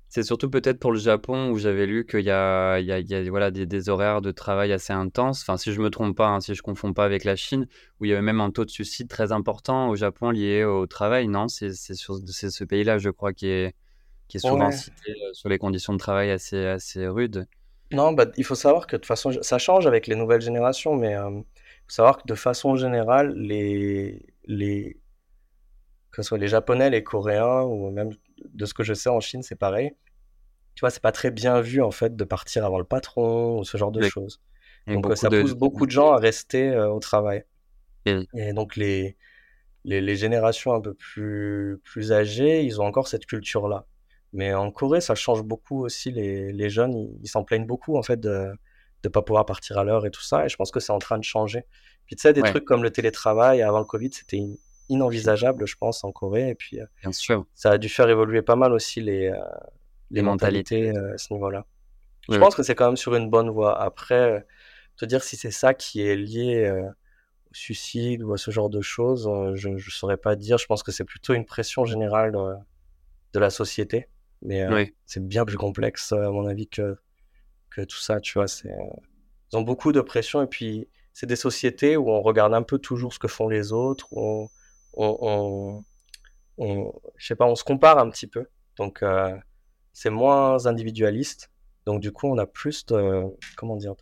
[0.09, 3.01] C'est surtout peut-être pour le Japon où j'avais lu qu'il y a, il y a,
[3.01, 5.43] il y a voilà, des, des, horaires de travail assez intenses.
[5.43, 7.67] Enfin, si je me trompe pas, hein, si je confonds pas avec la Chine,
[7.99, 10.87] où il y avait même un taux de suicide très important au Japon lié au
[10.87, 11.27] travail.
[11.27, 13.75] Non, c'est ce pays-là, je crois, qui est,
[14.29, 17.47] qui est souvent cité euh, sur les conditions de travail assez, assez rudes.
[17.93, 21.17] Non, bah, il faut savoir que de façon, ça change avec les nouvelles générations, mais
[21.17, 24.97] euh, il faut savoir que de façon générale, les, les,
[26.15, 28.11] que ce soit les Japonais, les Coréens, ou même
[28.53, 29.95] de ce que je sais en Chine, c'est pareil
[30.75, 33.65] tu vois, c'est pas très bien vu en fait de partir avant le patron ou
[33.65, 34.41] ce genre de choses.
[34.87, 37.45] Donc ça pousse beaucoup de gens à rester euh, au travail.
[38.07, 39.17] Et donc les,
[39.85, 43.87] les, les, générations un peu plus, plus âgées, ils ont encore cette culture-là.
[44.35, 46.11] Mais en Corée, ça change beaucoup aussi.
[46.11, 48.53] Les, les jeunes, ils s'en plaignent beaucoup en fait de
[49.05, 50.45] ne pas pouvoir partir à l'heure et tout ça.
[50.45, 51.65] Et je pense que c'est en train de changer.
[52.05, 54.43] Puis tu sais, des trucs comme le télétravail avant le Covid, c'était
[54.89, 56.51] inenvisageable, je pense, en Corée.
[56.51, 57.47] Et puis, euh, Bien sûr.
[57.55, 59.37] ça a dû faire évoluer pas mal aussi les, euh,
[60.11, 61.67] les mentalités, euh, à ce niveau-là.
[62.29, 63.81] Je pense que c'est quand même sur une bonne voie.
[63.81, 64.47] Après,
[64.97, 68.71] te dire si c'est ça qui est lié euh, au suicide ou à ce genre
[68.71, 70.57] de choses, euh, je ne saurais pas dire.
[70.57, 74.09] Je pense que c'est plutôt une pression générale de, la société.
[74.41, 76.97] Mais c'est bien plus complexe, à mon avis, que,
[77.71, 78.21] que tout ça.
[78.21, 78.75] Tu vois, c'est,
[79.53, 80.43] ils ont beaucoup de pression.
[80.43, 83.73] Et puis, c'est des sociétés où on regarde un peu toujours ce que font les
[83.73, 84.07] autres.
[84.13, 84.49] Où on,
[84.97, 85.85] on,
[86.59, 88.47] je sais pas, on se compare un petit peu.
[88.77, 89.03] Donc,
[89.93, 91.51] c'est moins individualiste.
[91.87, 93.25] Donc du coup, on a plus de,
[93.57, 93.95] comment dire,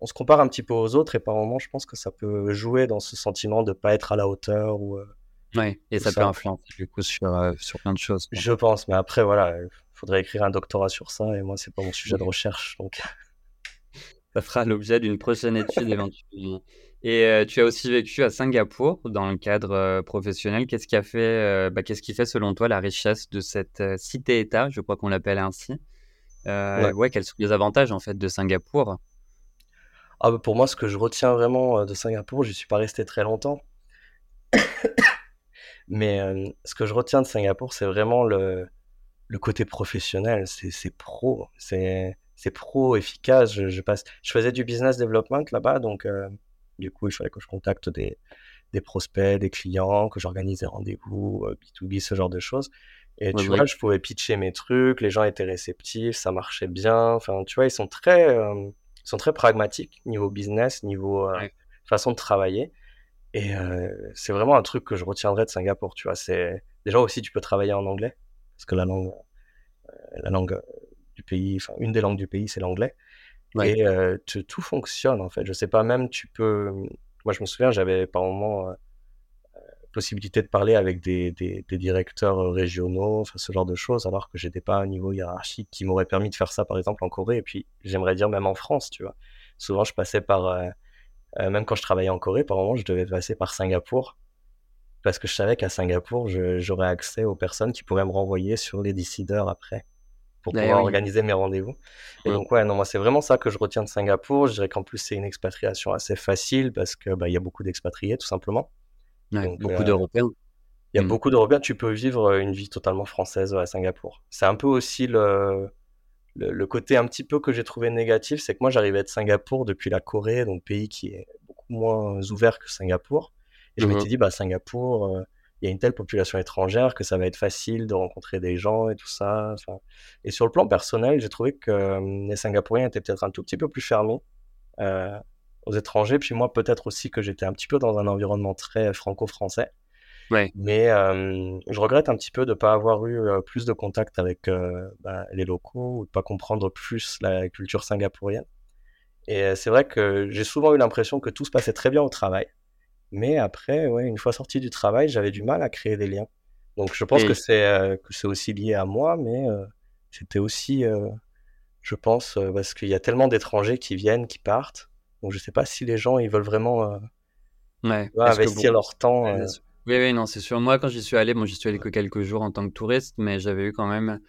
[0.00, 2.10] on se compare un petit peu aux autres et par moments, je pense que ça
[2.10, 4.98] peut jouer dans ce sentiment de pas être à la hauteur ou.
[4.98, 5.06] Euh,
[5.54, 8.26] oui, et ça, peut influencer du coup sur, euh, sur plein de choses.
[8.32, 11.74] Je pense, mais après voilà, il faudrait écrire un doctorat sur ça et moi c'est
[11.74, 13.02] pas mon sujet de recherche donc.
[14.32, 16.62] ça fera l'objet d'une prochaine étude éventuellement.
[17.04, 20.66] Et euh, tu as aussi vécu à Singapour dans le cadre euh, professionnel.
[20.66, 23.82] Qu'est-ce qui a fait, euh, bah, qu'est-ce qui fait selon toi la richesse de cette
[23.98, 25.80] cité-État, je crois qu'on l'appelle ainsi?
[26.44, 27.10] Ouais.
[27.10, 28.98] quels sont les avantages en fait de Singapour?
[30.20, 32.76] Ah, bah, Pour moi, ce que je retiens vraiment de Singapour, je ne suis pas
[32.76, 33.60] resté très longtemps.
[35.88, 36.20] Mais
[36.64, 38.68] ce que je retiens de Singapour, c'est vraiment le,
[39.26, 40.46] le côté professionnel.
[40.46, 41.48] C'est pro.
[41.58, 42.16] C'est
[42.54, 43.52] pro, efficace.
[43.52, 44.04] Je, je, passe...
[44.22, 46.06] je faisais du business development là-bas, donc
[46.82, 48.18] du coup, il fallait que je contacte des,
[48.72, 52.70] des prospects, des clients, que j'organise des rendez-vous, B2B, euh, ce genre de choses.
[53.18, 57.10] Et tu vois, je pouvais pitcher mes trucs, les gens étaient réceptifs, ça marchait bien.
[57.12, 61.48] Enfin, tu vois, ils sont très, euh, ils sont très pragmatiques niveau business, niveau euh,
[61.84, 62.72] façon de travailler.
[63.34, 63.52] Et
[64.14, 65.94] c'est vraiment un truc que je retiendrai de Singapour.
[65.94, 68.14] Tu vois, c'est déjà aussi tu peux travailler en anglais
[68.56, 69.10] parce que la langue,
[70.22, 70.60] la langue
[71.14, 72.94] du pays, enfin une des langues du pays, c'est l'anglais.
[73.60, 73.84] Et
[74.48, 75.44] tout fonctionne en fait.
[75.44, 76.70] Je sais pas, même tu peux.
[77.24, 78.74] Moi, je me souviens, j'avais par moment
[79.92, 84.38] possibilité de parler avec des, des, directeurs régionaux, enfin, ce genre de choses, alors que
[84.38, 87.10] j'étais pas à un niveau hiérarchique qui m'aurait permis de faire ça, par exemple, en
[87.10, 87.36] Corée.
[87.36, 89.14] Et puis, j'aimerais dire même en France, tu vois.
[89.58, 90.72] Souvent, je passais par.
[91.38, 94.16] même quand je travaillais en Corée, par moment, je devais passer par Singapour
[95.02, 98.82] parce que je savais qu'à Singapour, j'aurais accès aux personnes qui pourraient me renvoyer sur
[98.82, 99.84] les décideurs après
[100.42, 101.76] pour pouvoir organiser mes rendez-vous.
[102.24, 104.48] Et donc, ouais, non, moi, c'est vraiment ça que je retiens de Singapour.
[104.48, 107.62] Je dirais qu'en plus, c'est une expatriation assez facile parce qu'il bah, y a beaucoup
[107.62, 108.70] d'expatriés, tout simplement.
[109.30, 110.30] beaucoup euh, d'Européens.
[110.92, 111.08] Il y a mmh.
[111.08, 111.60] beaucoup d'Européens.
[111.60, 114.22] Tu peux vivre une vie totalement française à Singapour.
[114.30, 115.70] C'est un peu aussi le,
[116.34, 119.64] le, côté un petit peu que j'ai trouvé négatif, c'est que moi, j'arrivais de Singapour
[119.64, 123.32] depuis la Corée, donc pays qui est beaucoup moins ouvert que Singapour.
[123.76, 125.22] Et je m'étais mmh dit, bah, Singapour, euh,
[125.62, 128.56] il y a une telle population étrangère que ça va être facile de rencontrer des
[128.56, 129.54] gens et tout ça.
[130.24, 133.44] Et sur le plan personnel, j'ai trouvé que euh, les Singapouriens étaient peut-être un tout
[133.44, 134.18] petit peu plus fermés
[134.80, 135.16] euh,
[135.64, 136.18] aux étrangers.
[136.18, 139.70] Puis moi, peut-être aussi que j'étais un petit peu dans un environnement très franco-français.
[140.32, 140.50] Ouais.
[140.56, 144.50] Mais je regrette un petit peu de ne pas avoir eu plus de contact avec
[145.00, 148.46] bah, les locaux ou de ne pas comprendre plus la culture singapourienne.
[149.28, 152.08] Et c'est vrai que j'ai souvent eu l'impression que tout se passait très bien au
[152.08, 152.46] travail.
[153.12, 156.26] Mais après, ouais, une fois sorti du travail, j'avais du mal à créer des liens.
[156.78, 159.64] Donc je pense que c'est euh, que c'est aussi lié à moi, mais euh,
[160.10, 161.08] c'était aussi, euh,
[161.82, 164.88] je pense, parce qu'il y a tellement d'étrangers qui viennent, qui partent.
[165.22, 166.98] Donc je sais pas si les gens ils veulent vraiment
[167.84, 169.36] ouais, investir leur temps.
[169.84, 170.60] Oui, oui, non, c'est sûr.
[170.60, 172.72] Moi, quand j'y suis allé, bon, j'y suis allé que quelques jours en tant que
[172.72, 174.20] touriste, mais j'avais eu quand même,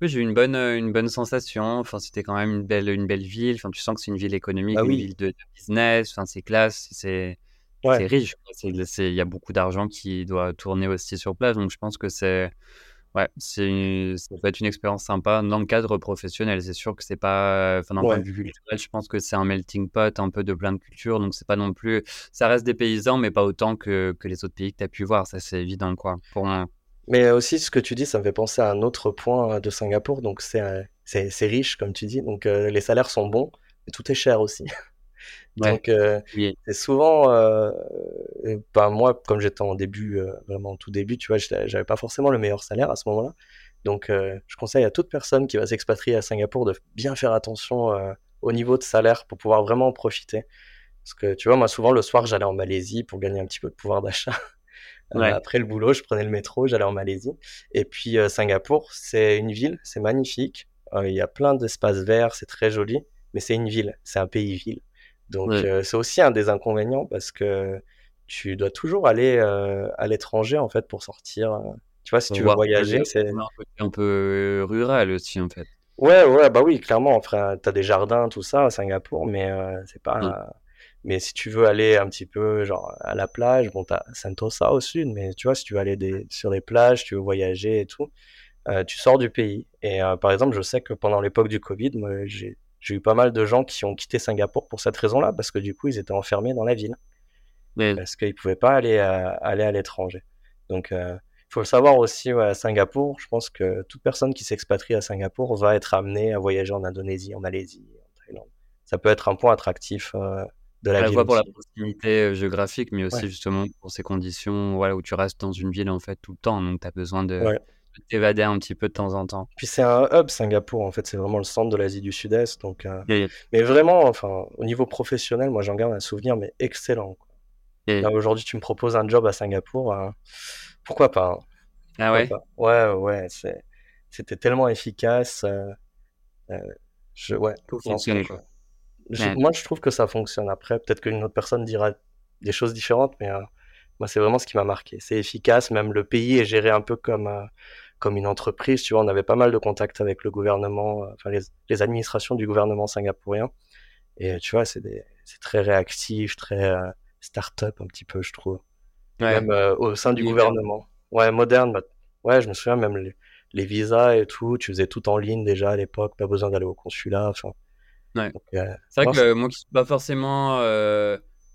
[0.00, 1.64] oui, j'ai eu une bonne, une bonne sensation.
[1.64, 3.56] Enfin, c'était quand même une belle, une belle ville.
[3.56, 6.12] Enfin, tu sens que c'est une ville économique, bah une ville de, de business.
[6.12, 7.38] Enfin, c'est classe, c'est
[7.82, 8.36] c'est riche.
[8.62, 11.56] Il y a beaucoup d'argent qui doit tourner aussi sur place.
[11.56, 12.50] Donc, je pense que c'est.
[13.14, 16.62] Ouais, c'est ça peut être une expérience sympa dans le cadre professionnel.
[16.62, 19.36] C'est sûr que c'est pas, enfin, d'un point de vue culturel, je pense que c'est
[19.36, 21.20] un melting pot un peu de plein de cultures.
[21.20, 24.46] Donc, c'est pas non plus, ça reste des paysans, mais pas autant que, que les
[24.46, 25.26] autres pays que tu as pu voir.
[25.26, 26.66] Ça, c'est évident, quoi, pour moi.
[27.06, 29.68] Mais aussi, ce que tu dis, ça me fait penser à un autre point de
[29.68, 30.22] Singapour.
[30.22, 32.22] Donc, c'est, c'est, riche, comme tu dis.
[32.22, 33.50] Donc, les salaires sont bons,
[33.86, 34.64] mais tout est cher aussi.
[35.56, 36.20] Donc, euh,
[36.66, 37.70] c'est souvent, euh,
[38.74, 42.30] ben moi, comme j'étais en début, euh, vraiment tout début, tu vois, j'avais pas forcément
[42.30, 43.34] le meilleur salaire à ce moment-là.
[43.84, 47.32] Donc, euh, je conseille à toute personne qui va s'expatrier à Singapour de bien faire
[47.32, 47.90] attention
[48.40, 50.44] au niveau de salaire pour pouvoir vraiment en profiter.
[51.04, 53.60] Parce que, tu vois, moi, souvent, le soir, j'allais en Malaisie pour gagner un petit
[53.60, 54.38] peu de pouvoir d'achat.
[55.14, 57.32] après le boulot, je prenais le métro, j'allais en Malaisie.
[57.72, 60.68] Et puis, Singapour, c'est une ville, c'est magnifique.
[61.02, 63.00] Il y a plein d'espaces verts, c'est très joli.
[63.34, 64.80] Mais c'est une ville, c'est un pays-ville.
[65.32, 67.82] Donc euh, c'est aussi un des inconvénients parce que
[68.26, 71.52] tu dois toujours aller euh, à l'étranger en fait pour sortir.
[71.54, 71.60] Euh,
[72.04, 73.30] tu vois, si tu veux voyager, c'est
[73.78, 75.66] un peu rural aussi en fait.
[75.96, 77.16] Ouais, ouais, bah oui, clairement.
[77.16, 79.50] Enfin, t'as des jardins, tout ça à Singapour, mais
[79.86, 80.50] c'est pas.
[81.04, 84.70] Mais si tu veux aller un petit peu genre à la plage, bon, t'as Sentosa
[84.70, 86.26] au sud, mais tu vois, si tu veux aller des...
[86.30, 88.12] sur les plages, tu veux voyager et tout,
[88.86, 89.66] tu sors du pays.
[89.82, 93.14] Et par exemple, je sais que pendant l'époque du Covid, moi, j'ai j'ai eu pas
[93.14, 95.98] mal de gens qui ont quitté Singapour pour cette raison-là, parce que du coup, ils
[95.98, 96.96] étaient enfermés dans la ville.
[97.76, 100.22] Parce qu'ils ne pouvaient pas aller à, aller à l'étranger.
[100.68, 101.16] Donc, il euh,
[101.48, 103.18] faut le savoir aussi à Singapour.
[103.18, 106.84] Je pense que toute personne qui s'expatrie à Singapour va être amenée à voyager en
[106.84, 108.48] Indonésie, en Malaisie, en Thaïlande.
[108.84, 110.44] Ça peut être un point attractif euh,
[110.82, 111.24] de la, ville.
[111.24, 115.40] pour la proximité euh, géographique, mais aussi justement pour ces conditions voilà, où tu restes
[115.40, 116.60] dans une ville en fait tout le temps.
[116.60, 117.58] Donc, tu as besoin de
[118.08, 119.48] t'évader un petit peu de temps en temps.
[119.56, 122.60] Puis c'est un hub Singapour, en fait, c'est vraiment le centre de l'Asie du Sud-Est.
[122.60, 127.16] Donc, euh, Mais vraiment, enfin, au niveau professionnel, moi j'en garde un souvenir, mais excellent.
[127.88, 130.14] Aujourd'hui, tu me proposes un job à Singapour, hein.
[130.84, 131.38] pourquoi pas hein.
[131.98, 132.28] Ah ouais?
[132.56, 133.26] Ouais, ouais,
[134.10, 135.44] c'était tellement efficace.
[135.44, 135.70] Euh,
[136.50, 136.58] euh,
[137.14, 137.34] je...
[137.36, 137.54] Ouais,
[139.36, 140.48] moi, je trouve que ça fonctionne.
[140.48, 141.92] Après, peut-être qu'une autre personne dira
[142.40, 143.28] des choses différentes, mais
[144.02, 144.96] moi, c'est vraiment ce qui m'a marqué.
[144.98, 147.28] C'est efficace, même le pays est géré un peu comme
[148.00, 148.82] comme une entreprise.
[148.82, 152.34] Tu vois, on avait pas mal de contacts avec le gouvernement, euh, enfin les, administrations
[152.34, 153.48] du gouvernement singapourien.
[154.16, 154.82] Et tu vois, c'est
[155.40, 158.58] très réactif, très euh, start-up un petit peu, je trouve.
[159.20, 160.88] Même euh, au sein du gouvernement.
[161.12, 161.72] Ouais, moderne.
[161.72, 161.82] Bah,
[162.24, 162.96] ouais, je me souviens même
[163.52, 164.58] les, visas et tout.
[164.58, 167.28] Tu faisais tout en ligne déjà à l'époque, pas besoin d'aller au consulat.
[167.28, 167.52] Enfin,
[168.16, 168.32] ouais.
[168.88, 170.58] c'est vrai que moi qui suis pas forcément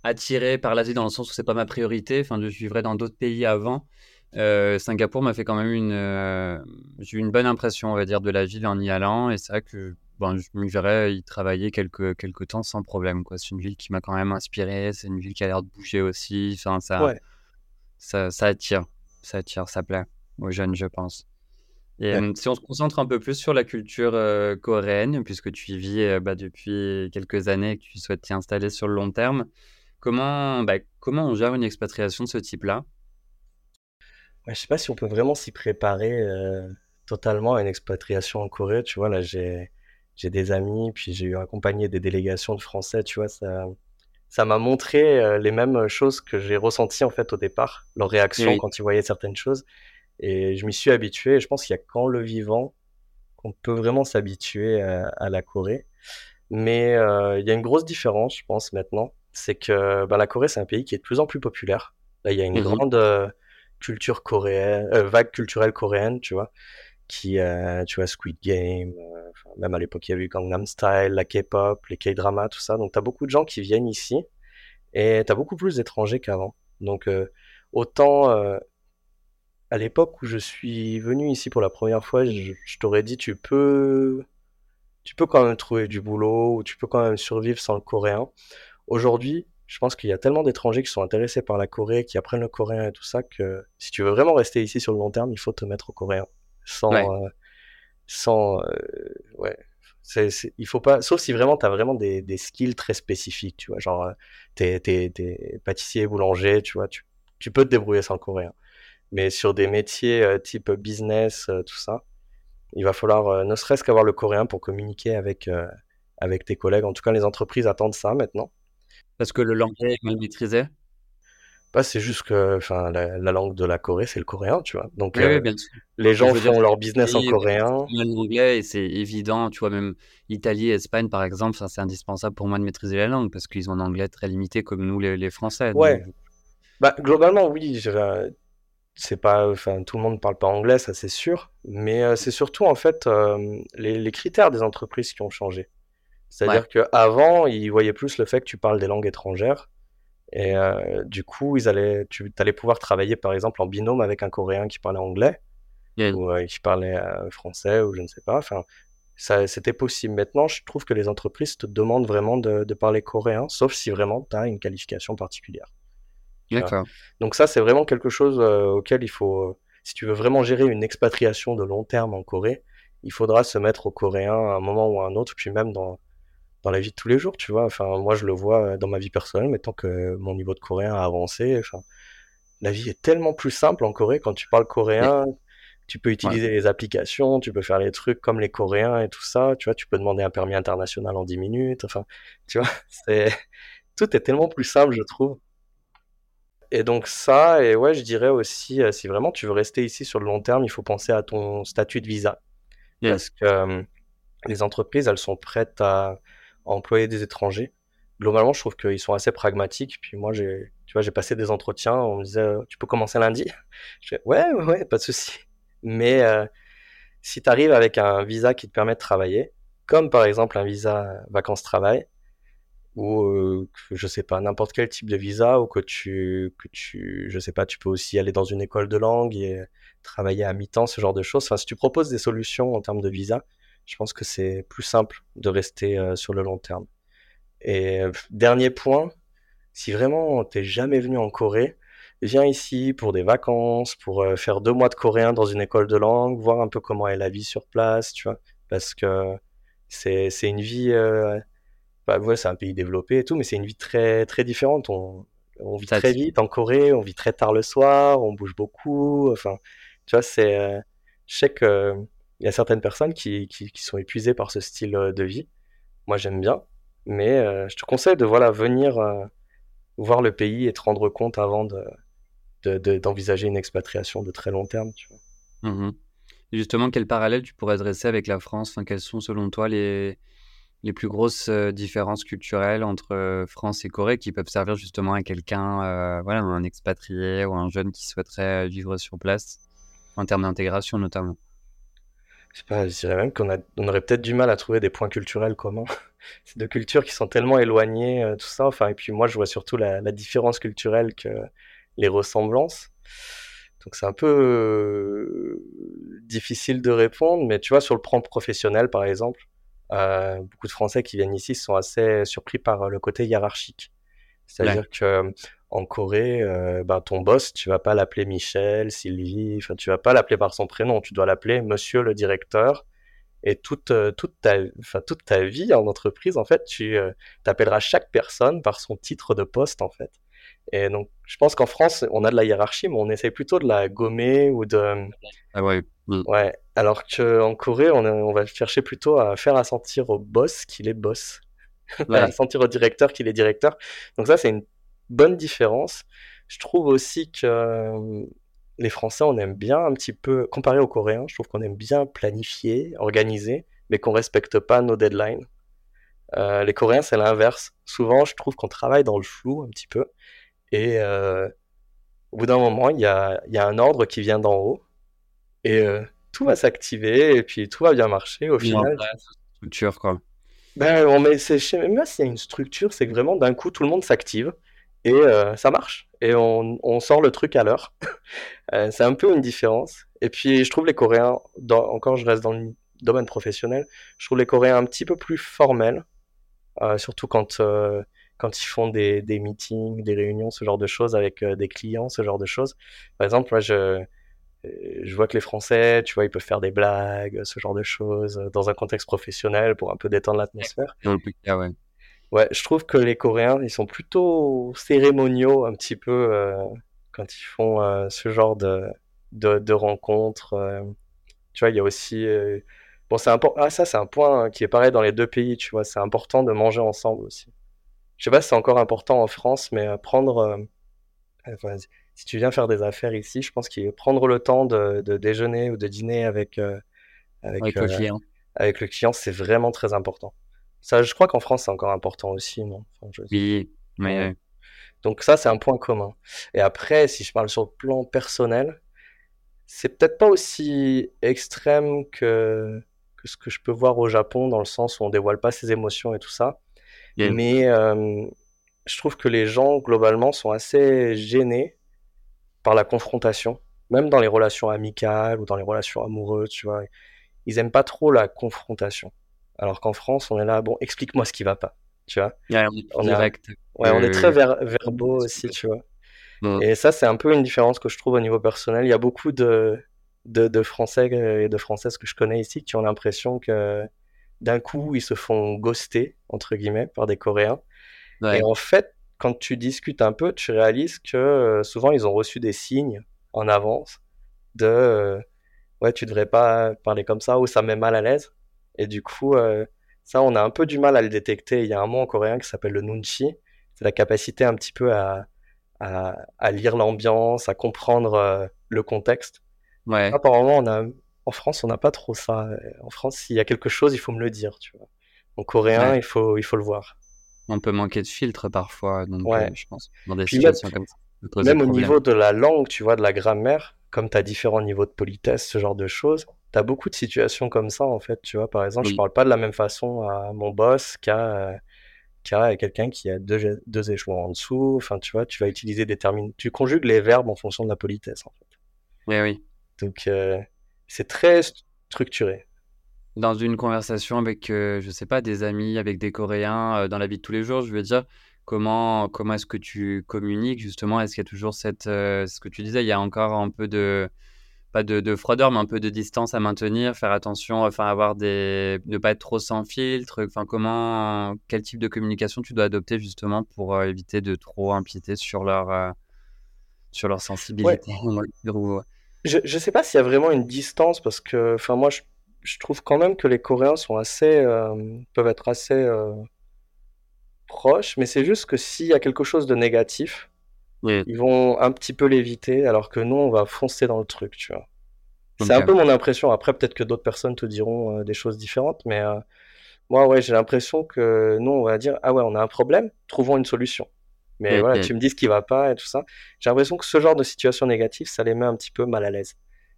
[0.03, 2.21] attiré par l'Asie dans le sens où c'est pas ma priorité.
[2.21, 3.85] Enfin, je vivrais dans d'autres pays avant.
[4.35, 6.57] Euh, Singapour m'a fait quand même une, euh,
[6.99, 9.29] j'ai eu une bonne impression, on va dire, de la ville en y allant.
[9.29, 13.23] Et c'est vrai que bon, je me verrais y travailler quelques, quelques temps sans problème.
[13.23, 13.37] Quoi.
[13.37, 14.91] C'est une ville qui m'a quand même inspiré.
[14.93, 16.51] C'est une ville qui a l'air de bouger aussi.
[16.55, 17.15] Enfin, ça,
[17.97, 18.83] ça, ça attire.
[19.21, 20.05] Ça attire, ça plaît
[20.39, 21.25] aux jeunes, je pense.
[21.99, 24.11] Et si on se concentre un peu plus sur la culture
[24.61, 28.69] coréenne, puisque tu y vis bah, depuis quelques années et que tu souhaites t'y installer
[28.69, 29.45] sur le long terme,
[29.99, 32.83] comment, bah, comment on gère une expatriation de ce type-là?
[34.45, 36.25] Je ne sais pas si on peut vraiment s'y préparer
[37.05, 38.83] totalement à une expatriation en Corée.
[38.83, 39.71] Tu vois, là, j'ai
[40.15, 43.67] j'ai des amis, puis j'ai eu accompagné des délégations de Français, tu vois, ça
[44.29, 48.57] ça m'a montré les mêmes choses que j'ai ressenties en fait au départ, leur réaction
[48.57, 49.65] quand ils voyaient certaines choses.
[50.19, 51.39] Et je m'y suis habitué.
[51.39, 52.73] je pense qu'il y a qu'en le vivant
[53.35, 55.85] qu'on peut vraiment s'habituer à, la Corée.
[56.49, 59.13] Mais il y a une grosse différence, je pense, maintenant.
[59.37, 61.95] C'est que bah, la Corée, c'est un pays qui est de plus en plus populaire.
[62.23, 63.33] Là, il y a une mmh grande
[63.79, 66.51] culture coréenne, vague culturelle coréenne, tu vois
[67.07, 70.65] qui, euh, tu vois, Squid Game, euh, même à l'époque, il y avait eu Gangnam
[70.65, 72.77] Style, la K-pop, les K-dramas, tout ça.
[72.77, 74.23] Donc, tu as beaucoup de gens qui viennent ici
[74.93, 76.55] et tu as beaucoup plus d'étrangers qu'avant.
[76.81, 77.27] Donc, euh,
[77.71, 78.29] autant
[79.69, 83.35] à l'époque où je suis venu ici pour la première fois, je, t'aurais dit, tu
[83.35, 84.23] peux,
[85.03, 87.81] tu peux quand même trouver du boulot ou tu peux quand même survivre sans le
[87.81, 88.29] coréen.
[88.87, 92.17] Aujourd'hui, je pense qu'il y a tellement d'étrangers qui sont intéressés par la Corée, qui
[92.17, 94.99] apprennent le coréen et tout ça, que si tu veux vraiment rester ici sur le
[94.99, 96.25] long terme, il faut te mettre au coréen
[96.67, 97.29] sans, euh,
[98.05, 98.65] sans, euh,
[99.37, 99.57] ouais.
[100.57, 103.71] Il faut pas, sauf si vraiment tu as vraiment des, des, skills très spécifiques, tu
[103.71, 104.13] vois, genre euh,
[104.55, 107.05] t'es, t'es pâtissier, boulanger, tu vois, tu,
[107.39, 108.53] tu, peux te débrouiller sans le coréen.
[109.11, 112.05] Mais sur des métiers type business, tout ça,
[112.73, 115.49] il va falloir ne serait-ce qu'avoir le coréen pour communiquer avec,
[116.17, 116.85] avec tes collègues.
[116.85, 118.51] En tout cas, les entreprises attendent ça maintenant.
[119.17, 120.65] Parce que le langage est mal maîtrisé
[121.73, 124.89] bah, c'est juste que enfin, la, langue de la Corée, c'est le coréen, tu vois.
[124.95, 125.39] Donc, euh,
[125.97, 127.85] les gens font leur business en coréen.
[127.93, 129.93] L'anglais, c'est évident, tu vois, même
[130.29, 133.73] Italie, Espagne, par exemple, c'est indispensable pour moi de maîtriser la langue parce qu'ils ont
[133.73, 135.71] un anglais très limité comme nous, les, Français.
[135.73, 136.03] Ouais.
[136.79, 137.79] Bah, globalement, oui.
[138.95, 141.51] C'est pas, enfin, tout le monde ne parle pas anglais, ça c'est sûr.
[141.65, 145.69] Mais euh, c'est surtout, en fait, euh, les, les, critères des entreprises qui ont changé.
[146.29, 149.69] C'est-à-dire qu'avant, ils voyaient plus le fait que tu parles des langues étrangères
[150.33, 154.23] et euh, du coup, ils allaient, tu allais pouvoir travailler par exemple en binôme avec
[154.23, 155.39] un Coréen qui parlait anglais
[155.97, 158.37] ou euh, qui parlait euh, français ou je ne sais pas.
[158.37, 158.63] Enfin,
[159.15, 160.13] ça, c'était possible.
[160.13, 163.89] Maintenant, je trouve que les entreprises te demandent vraiment de, de parler coréen, sauf si
[163.89, 165.73] vraiment tu as une qualification particulière.
[166.51, 166.85] D'accord.
[167.19, 170.83] Donc ça, c'est vraiment quelque chose auquel il faut, si tu veux vraiment gérer une
[170.83, 172.63] expatriation de long terme en Corée,
[173.03, 175.73] il faudra se mettre au coréen à un moment ou à un autre, puis même
[175.73, 175.99] dans
[176.67, 177.63] dans la vie de tous les jours, tu vois.
[177.63, 180.53] Enfin, moi, je le vois euh, dans ma vie personnelle, mais tant que mon niveau
[180.53, 181.81] de coréen a avancé, enfin,
[182.59, 185.25] la vie est tellement plus simple en Corée quand tu parles coréen.
[185.87, 189.23] Tu peux utiliser les applications, tu peux faire les trucs comme les Coréens et tout
[189.23, 189.75] ça, tu vois.
[189.75, 191.85] Tu peux demander un permis international en 10 minutes.
[191.85, 192.03] Enfin,
[192.47, 193.31] tu vois, c'est
[193.95, 195.39] tout est tellement plus simple, je trouve.
[196.71, 200.03] Et donc ça, et ouais, je dirais aussi, euh, si vraiment tu veux rester ici
[200.03, 202.41] sur le long terme, il faut penser à ton statut de visa.
[203.01, 203.83] Parce que euh,
[204.47, 206.19] les entreprises, elles sont prêtes à,
[206.67, 207.73] employer des étrangers.
[208.19, 209.99] Globalement, je trouve qu'ils sont assez pragmatiques.
[210.01, 211.95] Puis moi, j'ai, tu vois, j'ai passé des entretiens.
[211.95, 213.45] On me disait, euh, tu peux commencer lundi?
[214.25, 215.39] Ouais, ouais, pas de souci.
[215.83, 216.45] Mais euh,
[217.21, 219.51] si tu arrives avec un visa qui te permet de travailler,
[219.85, 222.07] comme par exemple un visa vacances-travail,
[222.95, 227.27] ou euh, je sais pas n'importe quel type de visa, ou que tu, que tu,
[227.29, 229.63] je sais pas, tu peux aussi aller dans une école de langue et
[230.03, 231.45] travailler à mi-temps, ce genre de choses.
[231.45, 233.45] Enfin, si tu proposes des solutions en termes de visa,
[233.87, 236.85] je pense que c'est plus simple de rester euh, sur le long terme.
[237.61, 239.09] Et euh, dernier point,
[239.73, 241.77] si vraiment t'es jamais venu en Corée,
[242.21, 245.87] viens ici pour des vacances, pour euh, faire deux mois de coréen dans une école
[245.87, 249.35] de langue, voir un peu comment est la vie sur place, tu vois, parce que
[249.87, 250.91] c'est c'est une vie,
[252.07, 254.89] bah ouais, c'est un pays développé et tout, mais c'est une vie très très différente.
[254.89, 255.25] On,
[255.59, 259.31] on vit très vite en Corée, on vit très tard le soir, on bouge beaucoup,
[259.31, 259.57] enfin,
[260.05, 260.81] tu vois, c'est,
[261.25, 261.95] je sais que
[262.39, 265.47] il y a certaines personnes qui, sont épuisées par ce style euh, de vie.
[266.05, 266.61] Moi, j'aime bien,
[267.05, 269.25] mais euh, je te conseille de venir euh,
[269.97, 271.83] voir le pays et te rendre compte avant de,
[272.99, 274.91] d'envisager une expatriation de très long terme.
[275.63, 275.91] Mmh
[276.53, 278.77] justement, quel parallèle tu pourrais dresser avec la France?
[278.85, 280.17] Quelles sont selon toi les,
[280.95, 286.63] plus grosses différences culturelles entre France et Corée qui peuvent servir justement à quelqu'un, un
[286.63, 289.69] expatrié ou un jeune qui souhaiterait vivre sur place,
[290.15, 291.35] en termes d'intégration notamment?
[292.57, 293.47] Je sais pas, je dirais même qu'on
[293.77, 295.83] on aurait peut-être du mal à trouver des points culturels communs.
[296.43, 298.65] C'est deux cultures qui sont tellement éloignées, euh, tout ça.
[298.65, 301.29] Enfin, et puis moi, je vois surtout la, différence culturelle que
[301.97, 302.89] les ressemblances.
[303.85, 305.63] Donc c'est un peu euh,
[306.23, 309.39] difficile de répondre, mais tu vois, sur le plan professionnel, par exemple,
[309.91, 313.93] euh, beaucoup de Français qui viennent ici sont assez surpris par le côté hiérarchique.
[314.47, 315.31] C'est-à-dire que
[315.69, 316.41] en Corée,
[316.85, 320.53] ben, ton boss, tu vas pas l'appeler Michel, Sylvie, enfin, tu vas pas l'appeler par
[320.53, 322.85] son prénom, tu dois l'appeler Monsieur le directeur.
[323.43, 326.97] Et toute, toute, ta, enfin, toute ta vie en entreprise, en fait, tu
[327.45, 330.11] appelleras chaque personne par son titre de poste, en fait.
[330.73, 333.59] Et donc, je pense qu'en France, on a de la hiérarchie, mais on essaie plutôt
[333.59, 335.09] de la gommer ou de.
[335.53, 335.81] Ah ouais.
[336.07, 336.23] Mm.
[336.27, 336.53] Ouais.
[336.75, 340.93] Alors qu'en Corée, on, on, va chercher plutôt à faire assentir au boss qu'il est
[340.93, 341.39] boss.
[342.09, 342.19] Ouais.
[342.19, 343.77] à sentir au directeur qu'il est directeur.
[344.17, 344.63] Donc, ça, c'est une
[345.09, 346.03] bonne différence.
[346.47, 348.25] Je trouve aussi que euh,
[348.77, 351.75] les Français, on aime bien un petit peu, comparé aux Coréens, je trouve qu'on aime
[351.75, 355.45] bien planifier, organiser, mais qu'on respecte pas nos deadlines.
[356.35, 357.71] Euh, les Coréens, c'est l'inverse.
[357.85, 360.05] Souvent, je trouve qu'on travaille dans le flou un petit peu.
[360.71, 361.47] Et euh,
[362.31, 364.83] au bout d'un moment, il y a, y a, un ordre qui vient d'en haut.
[365.63, 366.01] Et euh,
[366.31, 367.35] tout va s'activer.
[367.35, 368.49] Et puis tout va bien marcher.
[368.49, 368.97] Au final.
[369.55, 370.19] Structure, quoi.
[370.75, 373.71] Ben, on met, je même s'il y a une structure, c'est que vraiment d'un coup,
[373.71, 374.53] tout le monde s'active.
[375.07, 376.09] Et euh, ça marche.
[376.21, 377.93] Et on, on, sort le truc à l'heure.
[378.73, 380.07] Euh, c'est un peu une différence.
[380.19, 383.85] Et puis, je trouve les Coréens, dans, encore je reste dans le domaine professionnel,
[384.17, 386.03] je trouve les Coréens un petit peu plus formels.
[386.81, 387.61] Euh, surtout quand
[388.37, 392.09] quand ils font des, des, meetings, des réunions, ce genre de choses avec des clients,
[392.09, 392.75] ce genre de choses.
[393.17, 394.03] Par exemple, moi, je,
[394.65, 397.83] je vois que les Français, tu vois, ils peuvent faire des blagues, ce genre de
[397.83, 400.97] choses, dans un contexte professionnel pour un peu détendre l'atmosphère.
[401.57, 401.71] ouais.
[402.31, 406.55] Ouais, je trouve que les Coréens, ils sont plutôt cérémoniaux un petit peu euh,
[407.11, 408.87] quand ils font euh, ce genre de,
[409.31, 410.55] de, de rencontres.
[411.53, 412.25] tu vois, il y a aussi...
[413.09, 413.61] bon, c'est important.
[413.61, 415.83] Ah, ça, c'est un point qui est pareil dans les deux pays, tu vois.
[415.83, 417.51] C'est important de manger ensemble aussi
[418.17, 421.75] je sais pas si c'est encore important en France, mais euh, prendre, euh, enfin,
[422.15, 425.17] si tu viens faire des affaires ici, je pense qu'il prendre le temps de, de,
[425.17, 426.79] déjeuner ou de dîner avec, euh,
[427.43, 428.19] avec, avec, le client.
[428.55, 430.33] Avec le client, c'est vraiment très important.
[430.87, 432.85] Ça, je crois qu'en France, c'est encore important aussi, non?
[433.01, 433.21] Enfin, je...
[433.29, 434.37] Oui, mais.
[435.03, 436.13] Donc ça, c'est un point commun.
[436.53, 438.81] Et après, si je parle sur le plan personnel,
[439.65, 442.81] c'est peut-être pas aussi extrême que,
[443.17, 445.51] que ce que je peux voir au Japon, dans le sens où on dévoile pas
[445.51, 446.61] ses émotions et tout ça.
[447.17, 448.25] Mais euh,
[448.85, 451.75] je trouve que les gens, globalement, sont assez gênés
[452.63, 453.59] par la confrontation.
[453.89, 456.83] Même dans les relations amicales ou dans les relations amoureuses, tu vois.
[457.45, 459.11] Ils aiment pas trop la confrontation.
[459.57, 462.33] Alors qu'en France, on est là, bon, explique-moi ce qui va pas, tu vois.
[462.95, 463.49] on, est direct.
[463.75, 465.83] Ouais, on est très ver verbaux aussi, tu vois.
[466.61, 468.85] Et ça, c'est un peu une différence que je trouve au niveau personnel.
[468.85, 469.83] Il y a beaucoup de,
[470.25, 473.87] de, de Français et de Françaises que je connais ici qui ont l'impression que
[474.41, 477.59] d'un coup, ils se font ghoster, entre guillemets, par des Coréens.
[478.23, 482.13] Et en fait, quand tu discutes un peu, tu réalises que euh, souvent, ils ont
[482.13, 483.01] reçu des signes
[483.33, 483.99] en avance
[484.55, 485.19] de euh,
[485.81, 488.31] ouais, tu devrais pas parler comme ça ou ça met mal à l'aise.
[488.77, 489.65] Et du coup, euh,
[490.03, 491.63] ça, on a un peu du mal à le détecter.
[491.63, 493.35] Il y a un mot en coréen qui s'appelle le nunchi.
[493.75, 495.27] C'est la capacité un petit peu à,
[495.79, 499.41] à, à lire l'ambiance, à comprendre le contexte.
[499.85, 500.11] Ouais.
[500.13, 500.83] Apparemment, on a
[501.27, 502.47] en France, on n'a pas trop ça.
[502.81, 504.87] En France, s'il y a quelque chose, il faut me le dire, tu vois.
[505.35, 506.97] En coréen, il, faut, il faut le voir.
[507.49, 510.95] On peut manquer de filtre parfois, donc euh, je pense, dans des situations comme ça.
[511.43, 514.61] Même au niveau de la langue, tu vois, de la grammaire, comme tu as différents
[514.61, 516.25] niveaux de politesse, ce genre de choses,
[516.57, 518.49] tu as beaucoup de situations comme ça, en fait, tu vois.
[518.49, 521.59] Par exemple, je parle pas de la même façon à mon boss qu'à
[522.23, 524.75] quelqu'un qui a deux, deux échelons en dessous.
[524.77, 526.33] Enfin, tu vois, tu vas utiliser des termes...
[526.37, 528.45] Tu conjugues les verbes en fonction de la politesse, en fait.
[529.07, 529.43] Oui, oui.
[529.79, 530.39] Donc, euh,
[530.87, 531.41] c'est très
[531.89, 532.47] structuré.
[533.15, 536.97] Dans une conversation avec, euh, je sais pas, des amis, avec des Coréens, euh, dans
[536.97, 538.05] la vie de tous les jours, je veux dire,
[538.45, 541.01] comment, comment est-ce que tu communiques justement?
[541.01, 543.33] Est-ce qu'il y a toujours cette, euh, ce que tu disais, il y a encore
[543.33, 544.09] un peu de,
[544.71, 548.15] pas de, de, froideur, mais un peu de distance à maintenir, faire attention, enfin avoir
[548.15, 550.25] des, ne pas être trop sans filtre.
[550.25, 555.15] Enfin, comment, quel type de communication tu dois adopter justement pour éviter de trop impiéter
[555.15, 555.93] sur leur,
[556.91, 557.91] sur leur sensibilité
[559.25, 562.01] je ne sais pas s'il y a vraiment une distance parce que, enfin, moi, je,
[562.41, 566.13] je, trouve quand même que les Coréens sont assez, euh, peuvent être assez euh,
[567.47, 570.29] proches, mais c'est juste que s'il y a quelque chose de négatif,
[570.83, 571.03] oui.
[571.07, 574.35] ils vont un petit peu l'éviter, alors que nous, on va foncer dans le truc,
[574.35, 574.67] tu vois.
[575.39, 576.31] C'est un peu mon impression.
[576.31, 579.19] Après, peut-être que d'autres personnes te diront euh, des choses différentes, mais euh,
[579.89, 582.89] moi, ouais, j'ai l'impression que nous, on va dire, ah ouais, on a un problème,
[583.07, 583.87] trouvons une solution.
[584.39, 586.05] Mais voilà, tu me dis ce qui va pas et tout ça.
[586.39, 589.03] J'ai l'impression que ce genre de situation négative, ça les met un petit peu mal
[589.03, 589.35] à l'aise.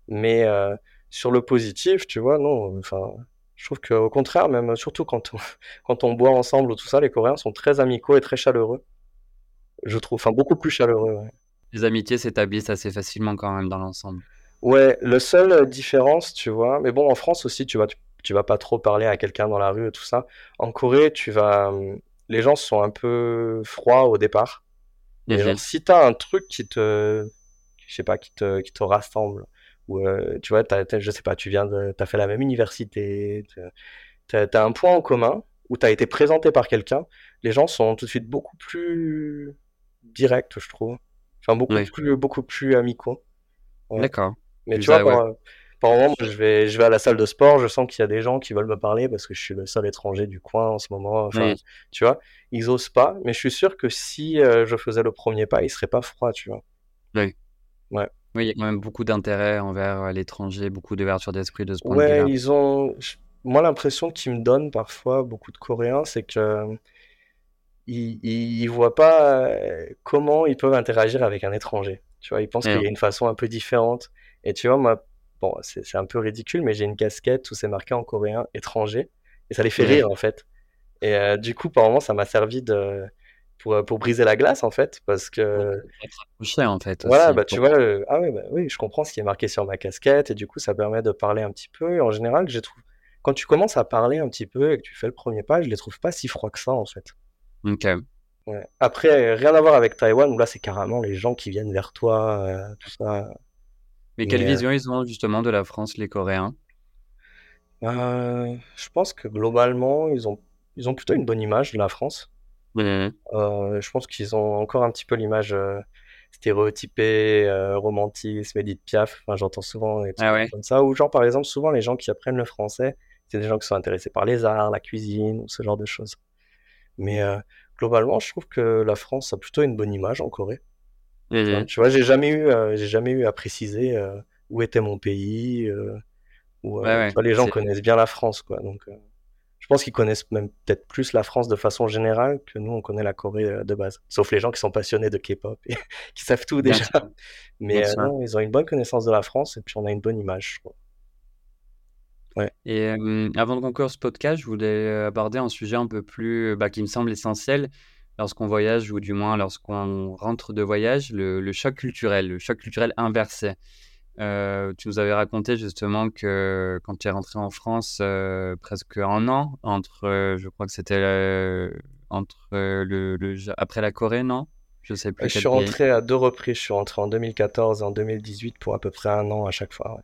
[0.10, 0.76] Mais euh,
[1.10, 2.78] sur le positif, tu vois, non.
[2.78, 3.14] Enfin,
[3.56, 5.38] je trouve qu'au contraire, même surtout quand on,
[5.86, 8.84] quand on boit ensemble ou tout ça, les Coréens sont très amicaux et très chaleureux.
[9.84, 11.14] Je trouve, enfin beaucoup plus chaleureux.
[11.14, 11.32] Ouais.
[11.74, 14.24] Les amitiés s'établissent assez facilement quand même dans l'ensemble.
[14.62, 18.34] Ouais, le seul différence, tu vois, mais bon, en France aussi, tu vois, tu, tu
[18.34, 20.28] vas pas trop parler à quelqu'un dans la rue et tout ça.
[20.58, 21.72] En Corée, tu vas,
[22.28, 24.64] les gens sont un peu froids au départ.
[25.28, 27.30] Mais genre, si t'as un truc qui te,
[27.86, 29.46] je sais pas, qui te, qui te rassemble,
[29.88, 30.02] ou
[30.42, 33.46] tu vois, t'as, je sais pas, tu viens de, t'as fait la même université,
[34.28, 37.06] t'as, as un point en commun, où t'as été présenté par quelqu'un,
[37.44, 39.56] les gens sont tout de suite beaucoup plus
[40.04, 40.98] directs, je trouve.
[41.42, 43.24] Enfin, beaucoup plus, beaucoup plus amicaux.
[43.92, 44.36] D'accord.
[44.68, 45.36] Mais tu vois,
[45.80, 48.04] par, moment, je vais, je vais à la salle de sport, je sens qu'il y
[48.04, 50.40] a des gens qui veulent me parler parce que je suis le seul étranger du
[50.42, 51.26] coin en ce moment.
[51.26, 51.54] Enfin,
[51.92, 52.20] tu vois,
[52.52, 55.64] ils osent pas, mais je suis sûr que si euh, je faisais le premier pas,
[55.64, 56.64] ils seraient pas froids, tu vois.
[57.16, 57.36] Oui.
[57.92, 58.10] Ouais.
[58.36, 61.74] Oui, il y a quand même beaucoup d'intérêt envers euh, l'étranger, beaucoup d'ouverture d'esprit de
[61.74, 62.26] ce point de vue-là.
[62.26, 62.96] Ouais, ils ont.
[63.44, 66.78] Moi, l'impression qu'ils me donnent parfois, beaucoup de Coréens, c'est que
[67.90, 68.20] ils,
[68.62, 72.02] ils, voient pas euh, comment ils peuvent interagir avec un étranger.
[72.20, 74.12] Tu vois, ils pensent qu'il y a une façon un peu différente.
[74.44, 75.06] Et tu vois, moi,
[75.42, 79.10] bon, c'est un peu ridicule, mais j'ai une casquette où c'est marqué en coréen étranger.
[79.50, 80.46] Et ça les fait rire, en fait.
[81.02, 83.06] Et euh, du coup, par moment, ça m'a servi de,
[83.58, 85.00] pour, euh, pour briser la glace, en fait.
[85.06, 85.82] Parce que.
[86.66, 87.06] en fait.
[87.06, 87.76] Voilà, bah, tu vois,
[88.08, 90.30] ah bah, oui, je comprends ce qui est marqué sur ma casquette.
[90.30, 91.96] Et du coup, ça permet de parler un petit peu.
[91.96, 92.84] Et en général, je trouve,
[93.24, 95.62] quand tu commences à parler un petit peu et que tu fais le premier pas,
[95.62, 97.16] je les trouve pas si froids que ça, en fait.
[97.64, 97.88] Ok.
[98.48, 98.66] Ouais.
[98.80, 101.94] Après, rien à voir avec Taïwan, où là, c'est carrément les gens qui viennent vers
[101.94, 103.30] toi, euh, tout ça.
[104.18, 106.56] Mais quelle vision ils ont justement de la France, les Coréens?
[107.84, 110.40] Euh, Je pense que globalement, ils ont,
[110.78, 112.32] ils ont plutôt une bonne image de la France.
[112.78, 113.12] Euh,
[113.82, 115.56] je pense qu'ils ont encore un petit peu l'image
[116.32, 119.22] stéréotypée, romantisme, Edith Piaf.
[119.28, 120.84] Enfin, j'entends souvent des trucs ah comme ça.
[120.84, 122.98] Ou genre, par exemple, souvent les gens qui apprennent le français,
[123.28, 125.86] c'est des gens qui sont intéressés par les arts, la cuisine, ou ce genre de
[125.86, 126.16] choses.
[127.00, 127.22] Mais
[127.78, 130.62] globalement, je trouve que la France a plutôt une bonne image en Corée.
[131.32, 134.00] Mmh tu vois, j'ai jamais eu, j'ai jamais eu à préciser
[134.50, 135.72] où était mon pays.
[136.64, 138.60] Où, les gens connaissent bien la France, quoi.
[138.62, 138.84] Donc,
[139.60, 142.82] je pense qu'ils connaissent même peut-être plus la France de façon générale que nous, on
[142.82, 144.02] connaît la Corée de base.
[144.10, 145.76] Sauf les gens qui sont passionnés de K-pop et
[146.16, 146.86] qui savent tout déjà.
[147.60, 150.02] Mais non, ils ont une bonne connaissance de la France et puis on a une
[150.02, 150.76] bonne image, je crois.
[152.66, 152.90] Et
[153.36, 156.82] avant de conclure ce podcast, je voulais aborder un sujet un peu plus, bah, qui
[156.82, 157.70] me semble essentiel
[158.18, 162.94] lorsqu'on voyage, ou du moins lorsqu'on rentre de voyage, le, choc culturel, le choc culturel
[162.98, 163.54] inversé.
[164.18, 168.02] tu nous avais raconté justement que quand tu es rentré en France
[168.62, 171.72] presque un an, entre, je crois que c'était
[172.10, 174.48] entre le, après la Corée, non?
[174.82, 175.30] Je sais plus.
[175.30, 176.56] Je suis rentré à deux reprises.
[176.56, 179.52] Je suis rentré en 2014 et en 2018 pour à peu près un an à
[179.52, 180.02] chaque fois.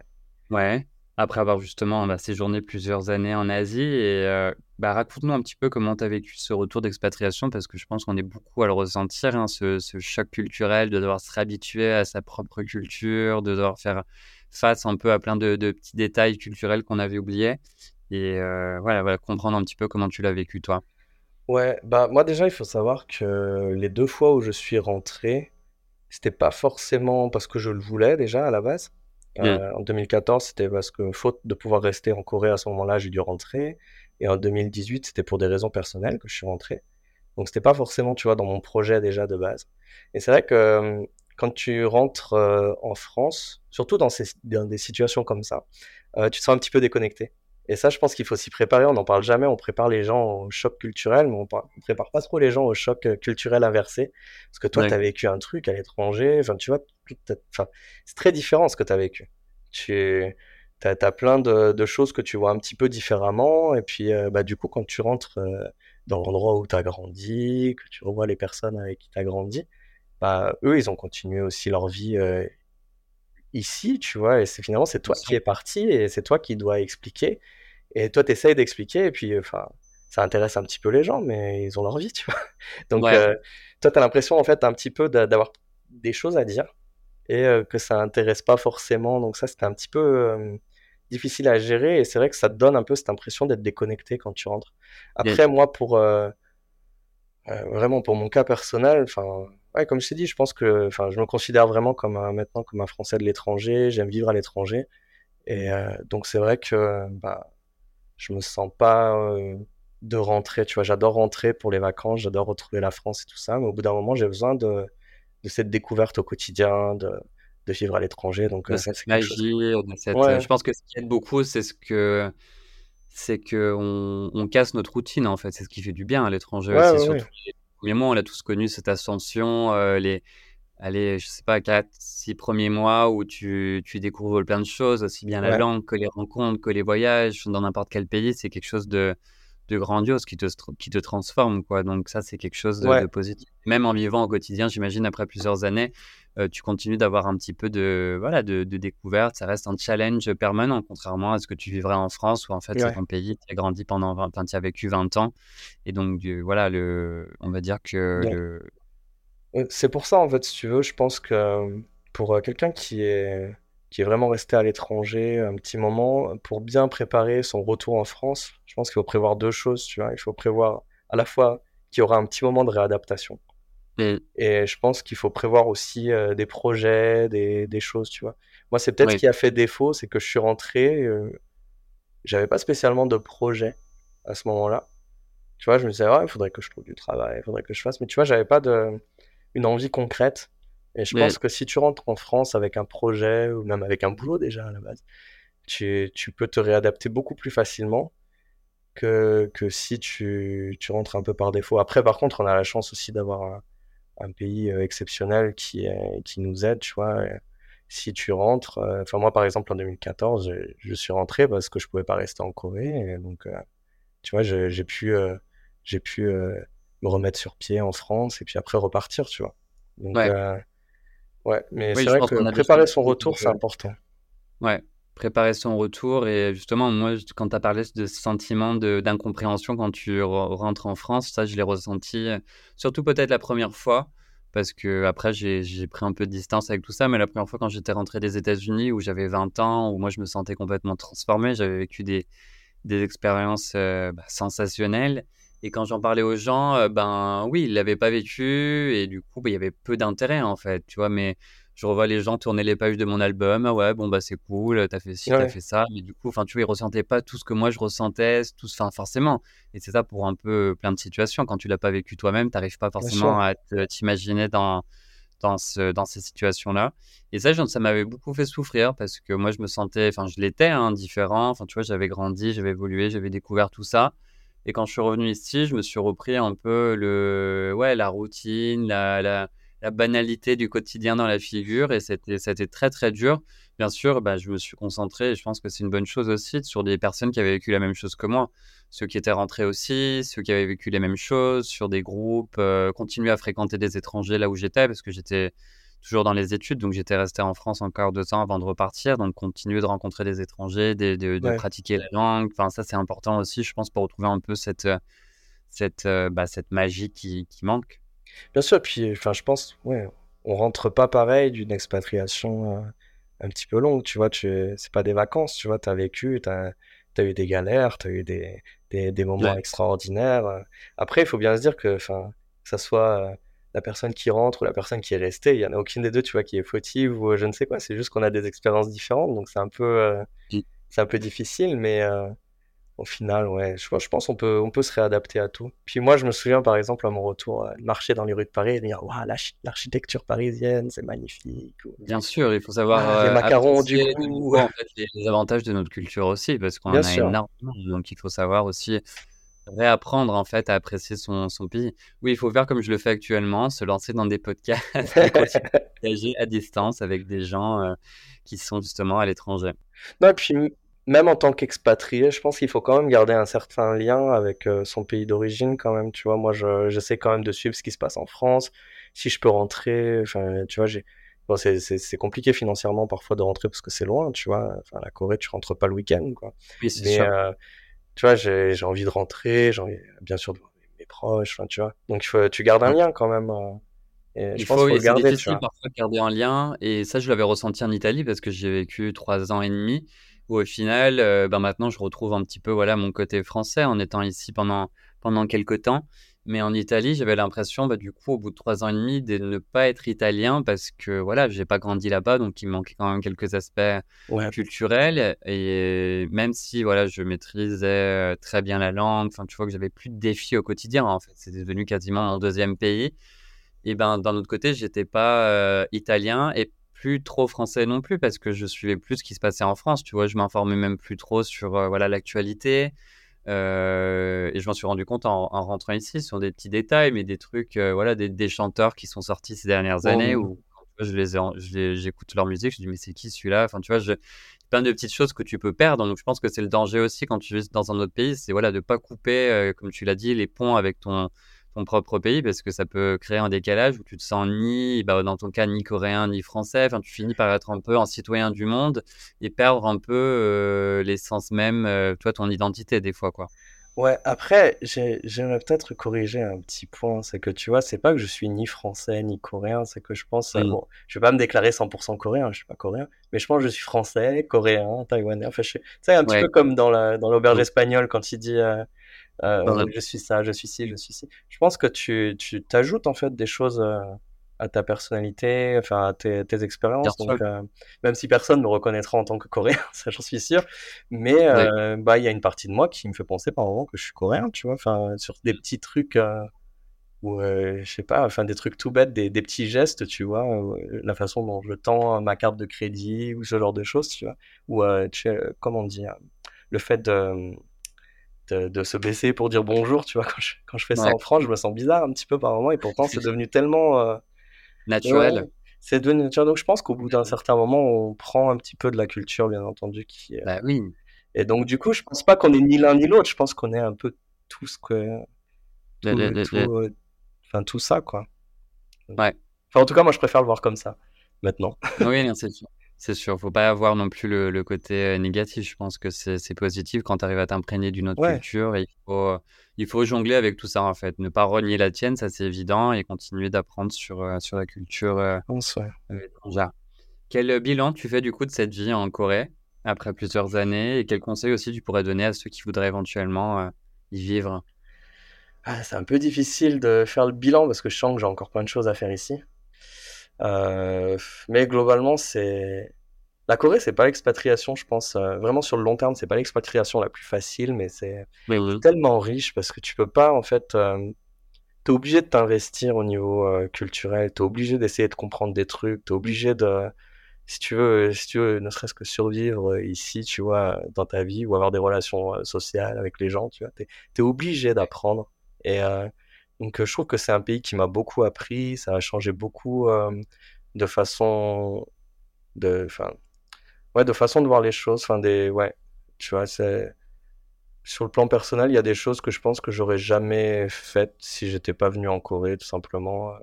[0.50, 0.58] Ouais.
[0.58, 0.88] ouais
[1.18, 3.82] après avoir justement bah, séjourné plusieurs années en Asie.
[3.82, 7.78] Euh, bah, raconte-nous un petit peu comment tu as vécu ce retour d'expatriation, parce que
[7.78, 11.32] je pense qu'on est beaucoup à le ressentir, hein, ce, choc culturel, de devoir se
[11.32, 14.04] réhabituer à sa propre culture, de devoir faire
[14.52, 17.56] face un peu à plein de, petits détails culturels qu'on avait oubliés.
[18.12, 20.84] Et euh, voilà, voilà, comprendre un petit peu comment tu l'as vécu, toi.
[21.48, 25.52] Ouais, bah moi déjà, il faut savoir que les deux fois où je suis rentré,
[26.10, 28.92] c'était pas forcément parce que je le voulais déjà à la base.
[29.40, 32.98] Euh, en 2014, c'était parce que faute de pouvoir rester en Corée à ce moment-là,
[33.00, 33.78] j'ai dû rentrer.
[34.20, 36.84] Et en 2018, c'était pour des raisons personnelles que je suis rentré.
[37.38, 39.68] Donc c'était pas forcément, tu vois, dans mon projet déjà de base.
[40.14, 41.06] Et c'est vrai que euh,
[41.36, 45.66] quand tu rentres euh, en France, surtout dans, ces, dans des situations comme ça,
[46.32, 47.34] tu te sens un petit peu déconnecté.
[47.68, 48.86] Et ça, je pense qu'il faut s'y préparer.
[48.86, 49.48] On n'en parle jamais.
[49.48, 52.64] On prépare les gens au choc culturel, mais on ne prépare pas trop les gens
[52.64, 54.12] au choc culturel inversé.
[54.50, 56.38] Parce que toi, tu as vécu un truc à l'étranger.
[56.40, 56.80] Enfin, tu vois,
[57.52, 57.68] enfin,
[58.06, 59.30] c'est très différent ce que tu as vécu.
[59.72, 60.36] Tu
[60.84, 63.76] as, plein de, choses que tu vois un petit peu différemment.
[63.76, 65.68] Et puis, euh, bah, du coup, quand tu rentres euh,
[66.08, 69.24] dans l'endroit où tu as grandi, que tu revois les personnes avec qui tu as
[69.24, 69.68] grandi,
[70.22, 72.18] bah, eux, ils ont continué aussi leur vie
[73.56, 76.56] ici, tu vois, et c'est finalement c'est toi qui es parti et c'est toi qui
[76.56, 77.40] dois expliquer.
[77.96, 79.70] Et toi, tu essayes d'expliquer, et puis enfin,
[80.10, 82.40] ça intéresse un petit peu les gens, mais ils ont leur vie, tu vois.
[82.90, 83.36] Donc, euh,
[83.82, 85.52] toi, tu as l'impression en fait un petit peu d'avoir
[85.90, 86.66] des choses à dire
[87.30, 89.20] et euh, que ça intéresse pas forcément.
[89.20, 90.58] Donc, ça, c'était un petit peu euh,
[91.12, 93.62] difficile à gérer, et c'est vrai que ça te donne un peu cette impression d'être
[93.62, 94.74] déconnecté quand tu rentres.
[95.16, 96.00] Après, moi, pour
[97.48, 101.10] vraiment pour mon cas personnel, enfin ouais, comme je t'ai dit, je pense que, enfin,
[101.12, 103.92] je me considère vraiment comme un, maintenant comme un Français de l'étranger.
[103.92, 104.88] J'aime vivre à l'étranger,
[105.48, 107.52] et euh, donc c'est vrai que, bah,
[108.18, 109.58] je me sens pas euh,
[110.02, 110.66] de rentrer.
[110.66, 113.68] Tu vois, j'adore rentrer pour les vacances, j'adore retrouver la France et tout ça, mais
[113.68, 114.86] au bout d'un moment, j'ai besoin de,
[115.46, 117.12] de cette découverte au quotidien, de,
[117.68, 118.48] de vivre à l'étranger.
[118.48, 122.32] Donc, euh, cette magie, je pense que ce qui aide beaucoup, c'est ce que
[123.10, 125.52] c'est que on, on, casse notre routine en fait.
[125.52, 126.78] C'est ce qui fait du bien à l'étranger.
[126.82, 127.26] c'est surtout
[127.78, 130.24] premiers mois, on a tous connu cette ascension, euh, les,
[130.80, 135.04] allez, je sais pas, 4, 6 premiers mois où tu, tu découvres plein de choses,
[135.04, 138.50] aussi bien la langue que les rencontres, que les voyages, dans n'importe quel pays, c'est
[138.50, 139.16] quelque chose de,
[139.68, 140.46] de grandiose qui te,
[140.78, 141.64] qui te transforme.
[141.64, 141.84] Quoi.
[141.84, 143.50] Donc ça, c'est quelque chose de, positif.
[143.66, 145.92] Même en vivant au quotidien, j'imagine, après plusieurs années,
[146.38, 149.36] euh, tu continues d'avoir un petit peu de, voilà, de, découverte.
[149.36, 152.62] Ça reste un challenge permanent, contrairement à ce que tu vivrais en France, où en
[152.62, 155.34] fait, c'est ton pays, tu as grandi pendant 20 tu as vécu 20 ans.
[155.86, 158.22] Et donc, voilà, le, on va dire que...
[158.24, 159.66] Le...
[159.70, 163.56] C'est pour ça, en fait, si tu veux, je pense que pour quelqu'un qui est
[163.90, 168.04] qui est vraiment resté à l'étranger un petit moment, pour bien préparer son retour en
[168.04, 170.12] France, je pense qu'il faut prévoir deux choses, tu vois.
[170.12, 173.40] Il faut prévoir à la fois qu'il y aura un petit moment de réadaptation.
[173.98, 174.18] Mm.
[174.36, 178.36] Et je pense qu'il faut prévoir aussi euh, des projets, des, des, choses, tu vois.
[178.72, 181.32] Moi, c'est peut-être ce qui a fait défaut, c'est que je suis rentré, euh,
[182.26, 183.78] j'avais pas spécialement de projet
[184.26, 184.88] à ce moment-là.
[185.58, 187.64] Tu vois, je me disais, ouais, il faudrait que je trouve du travail, il faudrait
[187.64, 189.00] que je fasse, mais tu vois, j'avais pas de,
[189.54, 190.52] une envie concrète.
[190.96, 194.04] Et je pense que si tu rentres en France avec un projet ou même avec
[194.04, 195.04] un boulot déjà à la base,
[195.68, 198.14] tu, tu peux te réadapter beaucoup plus facilement
[198.94, 201.80] que, que si tu, tu, rentres un peu par défaut.
[201.80, 203.64] Après, par contre, on a la chance aussi d'avoir un,
[204.22, 205.88] un, pays euh, exceptionnel qui,
[206.38, 207.26] nous aide, tu vois.
[207.88, 211.70] Si tu rentres, euh, enfin moi par exemple en 2014, je, je, suis rentré parce
[211.70, 213.56] que je pouvais pas rester en Corée, donc euh,
[214.24, 215.14] tu vois, j'ai pu,
[215.84, 219.56] j'ai pu me remettre sur pied en France et puis après repartir, tu vois.
[219.98, 220.32] Donc, Ouais,
[221.72, 223.94] mais c'est vrai que préparer son retour, c'est important.
[224.62, 224.84] Ouais,
[225.16, 226.28] préparer son retour.
[226.28, 230.96] Et justement, moi, quand tu as parlé de ce sentiment d'incompréhension quand tu rentres en
[230.96, 232.40] France, ça, je l'ai ressenti, euh,
[232.76, 234.10] surtout peut-être la première fois,
[234.52, 237.08] parce que après, j'ai pris un peu de distance avec tout ça.
[237.08, 240.10] Mais la première fois, quand j'étais rentré des États-Unis, où j'avais 20 ans, où moi,
[240.10, 242.28] je me sentais complètement transformé, j'avais vécu des,
[242.86, 245.26] des expériences euh, bah, sensationnelles.
[245.66, 249.24] Et quand j'en parlais aux gens, euh, ben oui, ils l'avaient pas vécu et du
[249.24, 251.10] coup, bah, il y avait peu d'intérêt en fait, tu vois.
[251.10, 251.38] Mais
[251.74, 254.38] je revois les gens tourner les pages de mon album, ah ouais, bon bah c'est
[254.48, 257.02] cool, t'as fait ci, t'as fait ça, mais du coup, enfin tu vois, ils ressentaient
[257.02, 259.42] pas tout ce que moi je ressentais, tout, enfin forcément.
[259.74, 261.48] Et c'est ça pour un peu plein de situations.
[261.48, 263.56] Quand tu l'as pas vécu toi-même, t'arrives pas forcément à
[263.90, 264.84] t'imaginer dans
[265.42, 266.94] dans, ce, dans ces situations-là.
[267.32, 270.40] Et ça, ça m'avait beaucoup fait souffrir parce que moi, je me sentais, enfin, je
[270.40, 271.50] l'étais, hein, différent.
[271.50, 274.14] Enfin, tu vois, j'avais grandi, j'avais évolué, j'avais découvert tout ça.
[274.66, 278.10] Et quand je suis revenu ici, je me suis repris un peu le, ouais, la
[278.10, 279.50] routine, la, la,
[279.92, 281.92] banalité du quotidien dans la figure.
[281.92, 283.42] Et c'était, c'était très, très dur.
[283.78, 286.30] Bien sûr, bah, je me suis concentré, et je pense que c'est une bonne chose
[286.30, 288.50] aussi, sur des personnes qui avaient vécu la même chose que moi.
[288.90, 292.56] Ceux qui étaient rentrés aussi, ceux qui avaient vécu les mêmes choses, sur des groupes,
[292.58, 295.54] euh, continuer à fréquenter des étrangers là où j'étais, parce que j'étais
[296.06, 299.18] toujours dans les études, donc j'étais resté en France encore deux ans avant de repartir,
[299.18, 303.40] donc continuer de rencontrer des étrangers, de, de, pratiquer la langue, enfin ça c'est important
[303.40, 305.00] aussi, je pense, pour retrouver un peu cette, euh,
[305.70, 308.02] cette, euh, bah, cette magie qui, qui, manque.
[308.54, 310.08] Bien sûr, puis enfin je pense, ouais,
[310.44, 312.82] on rentre pas pareil d'une expatriation euh,
[313.42, 315.96] un petit peu longue, tu vois, tu, c'est pas des vacances, tu vois, tu as
[315.96, 316.74] vécu, tu as,
[317.18, 320.64] as, eu des galères, tu as eu des, des, des moments extraordinaires.
[320.98, 322.32] Après, il faut bien se dire que, enfin,
[322.64, 323.38] que ça soit
[323.76, 326.02] la personne qui rentre ou la personne qui est restée, il y en a aucune
[326.02, 327.80] des deux, tu vois, qui est fautive ou je ne sais quoi.
[327.80, 330.24] C'est juste qu'on a des expériences différentes, donc c'est un peu, euh,
[330.90, 332.30] c'est un peu difficile, mais euh,
[332.98, 335.72] au final, ouais, je, je pense qu'on peut, on peut se réadapter à tout.
[335.84, 338.46] Puis moi, je me souviens, par exemple, à mon retour, euh, marcher dans les rues
[338.46, 339.28] de Paris et dire, waouh,
[339.66, 341.76] l'architecture parisienne, c'est magnifique.
[342.00, 343.02] Bien sûr, il faut savoir.
[343.06, 344.00] Ah, les macarons du.
[344.00, 347.74] En fait, les, avantages de notre culture aussi, parce qu'on en a énormément.
[347.88, 349.02] Donc il faut savoir aussi
[349.68, 351.94] réapprendre en fait à apprécier son, son, pays.
[352.22, 354.84] Oui, il faut faire comme je le fais actuellement, se lancer dans des podcasts
[356.04, 357.94] et à distance avec des gens euh,
[358.44, 359.72] qui sont justement à l'étranger.
[360.22, 360.56] Non, et puis
[361.08, 364.68] même en tant qu'expatrié, je pense qu'il faut quand même garder un certain lien avec
[364.68, 366.12] euh, son pays d'origine quand même.
[366.12, 366.54] Tu vois, moi,
[366.90, 368.72] j'essaie quand même de suivre ce qui se passe en France.
[369.14, 371.06] Si je peux rentrer, enfin, tu vois, j'ai
[371.48, 374.78] Bon, c'est compliqué financièrement parfois de rentrer parce que c'est loin, tu vois.
[374.80, 376.56] Enfin, la Corée, tu rentres pas le week-end, quoi.
[376.82, 377.24] Oui, c'est sûr.
[377.24, 377.52] Euh,
[378.16, 381.82] tu vois, j'ai envie de rentrer, j'ai envie, bien sûr, de voir mes proches, tu
[381.82, 381.94] vois.
[382.10, 383.50] Donc, faut, tu gardes un lien quand même.
[383.50, 383.74] Euh,
[384.36, 385.24] et il je faut, pense faut garder.
[385.24, 386.76] difficile parfois de garder un lien.
[386.82, 390.08] Et ça, je l'avais ressenti en Italie parce que j'ai vécu trois ans et demi.
[390.48, 393.84] Où au final, euh, ben maintenant, je retrouve un petit peu voilà mon côté français
[393.84, 396.08] en étant ici pendant pendant quelques temps.
[396.48, 399.22] Mais en Italie, j'avais l'impression, bah, du coup, au bout de trois ans et demi,
[399.22, 402.74] de ne pas être italien parce que voilà, j'ai pas grandi là-bas, donc il me
[402.74, 403.82] manquait quand même quelques aspects
[404.52, 405.38] culturels.
[405.46, 409.90] Et même si voilà, je maîtrisais très bien la langue, enfin, tu vois que j'avais
[409.90, 411.04] plus de défis au quotidien.
[411.06, 413.14] En fait, c'était devenu quasiment mon deuxième pays.
[413.86, 418.18] Et ben, d'un autre côté, j'étais pas euh, italien et plus trop français non plus
[418.18, 420.04] parce que je suivais plus ce qui se passait en France.
[420.04, 422.94] Tu vois, je m'informais même plus trop sur euh, voilà l'actualité.
[423.48, 427.24] Euh, et je m'en suis rendu compte en, rentrant ici sur des petits détails, mais
[427.24, 430.60] des trucs, euh, voilà, des, des, chanteurs qui sont sortis ces dernières années où
[431.00, 433.66] je les, j'écoute leur musique, je dis mais c'est qui celui-là?
[433.66, 434.14] Enfin, tu vois, je,
[434.70, 436.06] plein de petites choses que tu peux perdre.
[436.08, 438.36] Donc, je pense que c'est le danger aussi quand tu vis dans un autre pays,
[438.36, 441.30] c'est voilà de pas couper, euh, comme tu l'as dit, les ponts avec ton
[441.76, 445.04] ton propre pays parce que ça peut créer un décalage où tu te sens ni,
[445.04, 446.86] bah, dans ton cas, ni coréen ni français.
[446.86, 449.04] Enfin, tu finis par être un peu un citoyen du monde
[449.42, 453.48] et perdre un peu euh, l'essence même, euh, toi, ton identité des fois, quoi.
[453.98, 457.24] Ouais, après, j'aimerais peut-être corriger un petit point.
[457.24, 460.14] C'est que tu vois, c'est pas que je suis ni français ni coréen, c'est que
[460.14, 463.08] je pense, euh, bon, je vais pas me déclarer 100% coréen, je suis pas coréen,
[463.32, 465.46] mais je pense que je suis français, coréen, taïwanais.
[465.46, 468.58] Enfin, tu sais, un petit peu comme dans la, dans l'auberge espagnole quand il dit
[468.58, 468.84] euh,
[469.44, 471.30] euh, je suis ça, je suis ci, je suis ci.
[471.50, 473.82] Je pense que tu, tu t'ajoutes en fait des choses
[474.60, 477.18] à ta personnalité, enfin à tes, expériences.
[477.18, 477.62] Donc, euh,
[478.04, 480.64] même si personne me reconnaîtra en tant que coréen, ça j'en suis sûr.
[481.10, 483.66] Mais euh, bah il y a une partie de moi qui me fait penser par
[483.66, 484.76] moment que je suis coréen, tu vois.
[484.76, 486.44] Enfin sur des petits trucs euh,
[487.22, 490.46] ou je sais pas, enfin des trucs tout bêtes, des, des petits gestes, tu vois,
[491.04, 494.26] la façon dont je tends ma carte de crédit ou ce genre de choses, tu
[494.26, 494.36] vois.
[494.68, 495.30] Ou tu
[495.60, 496.06] comment on dit,
[496.70, 497.56] le fait de
[498.50, 501.18] de, se baisser pour dire bonjour, tu vois, quand je, quand je fais ça en
[501.18, 504.20] France, je me sens bizarre un petit peu par moment, et pourtant c'est devenu tellement
[504.88, 505.50] naturel.
[505.80, 506.48] c'est devenu naturel.
[506.48, 509.08] Donc je pense qu'au bout d'un certain moment, on prend un petit peu de la
[509.08, 510.06] culture, bien entendu.
[510.06, 510.82] Qui, Bah oui.
[511.36, 513.30] Et donc du coup, je pense pas qu'on est ni l'un ni l'autre.
[513.30, 514.16] Je pense qu'on est un peu
[514.48, 515.20] tout ce que.
[516.02, 516.90] Tout, euh,
[517.48, 518.26] Enfin, tout ça, quoi.
[519.10, 519.34] Ouais.
[519.70, 520.98] Enfin, en tout cas, moi, je préfère le voir comme ça,
[521.42, 521.78] maintenant.
[522.02, 522.68] oui, c'est sûr.
[522.98, 525.70] C'est sûr, faut pas avoir non plus le, côté négatif.
[525.70, 528.76] Je pense que c'est positif quand tu arrives à t'imprégner d'une autre culture.
[528.76, 529.38] Et il, faut,
[529.78, 531.20] il faut jongler avec tout ça, en fait.
[531.20, 535.42] Ne pas renier la tienne, ça c'est évident, et continuer d'apprendre sur, sur la culture
[536.10, 536.72] étrangère.
[537.30, 539.52] Quel bilan tu fais du coup de cette vie en Corée
[539.84, 543.70] après plusieurs années et quels conseils aussi tu pourrais donner à ceux qui voudraient éventuellement
[544.12, 544.64] y vivre?
[545.64, 548.28] Ah, C'est un peu difficile de faire le bilan parce que je sens que j'ai
[548.28, 549.34] encore plein de choses à faire ici.
[550.42, 551.18] Euh,
[551.50, 552.94] mais globalement, c'est
[553.48, 555.16] la Corée, c'est pas l'expatriation, je pense.
[555.16, 558.26] Euh, vraiment sur le long terme, c'est pas l'expatriation la plus facile, mais c'est
[558.82, 560.76] tellement riche parce que tu peux pas en fait.
[560.76, 561.12] Euh,
[561.84, 566.04] t'es obligé de t'investir au niveau euh, culturel, t'es obligé d'essayer de comprendre des trucs,
[566.06, 566.90] t'es obligé de,
[567.46, 571.24] si tu veux, si tu veux, ne serait-ce que survivre ici, tu vois, dans ta
[571.24, 575.32] vie ou avoir des relations sociales avec les gens, tu vois, t'es es obligé d'apprendre.
[575.64, 575.80] Et
[576.60, 579.90] donc, je trouve que c'est un pays qui m'a beaucoup appris, ça a changé beaucoup
[580.76, 581.86] de façon
[582.56, 583.14] de, enfin,
[583.96, 585.04] ouais, de façon de voir les choses.
[585.04, 585.74] Enfin, des, ouais,
[586.18, 586.94] tu vois, c'est
[587.84, 590.68] sur le plan personnel, il y a des choses que je pense que j'aurais jamais
[590.70, 593.34] faites si j'étais pas venu en Corée, tout simplement,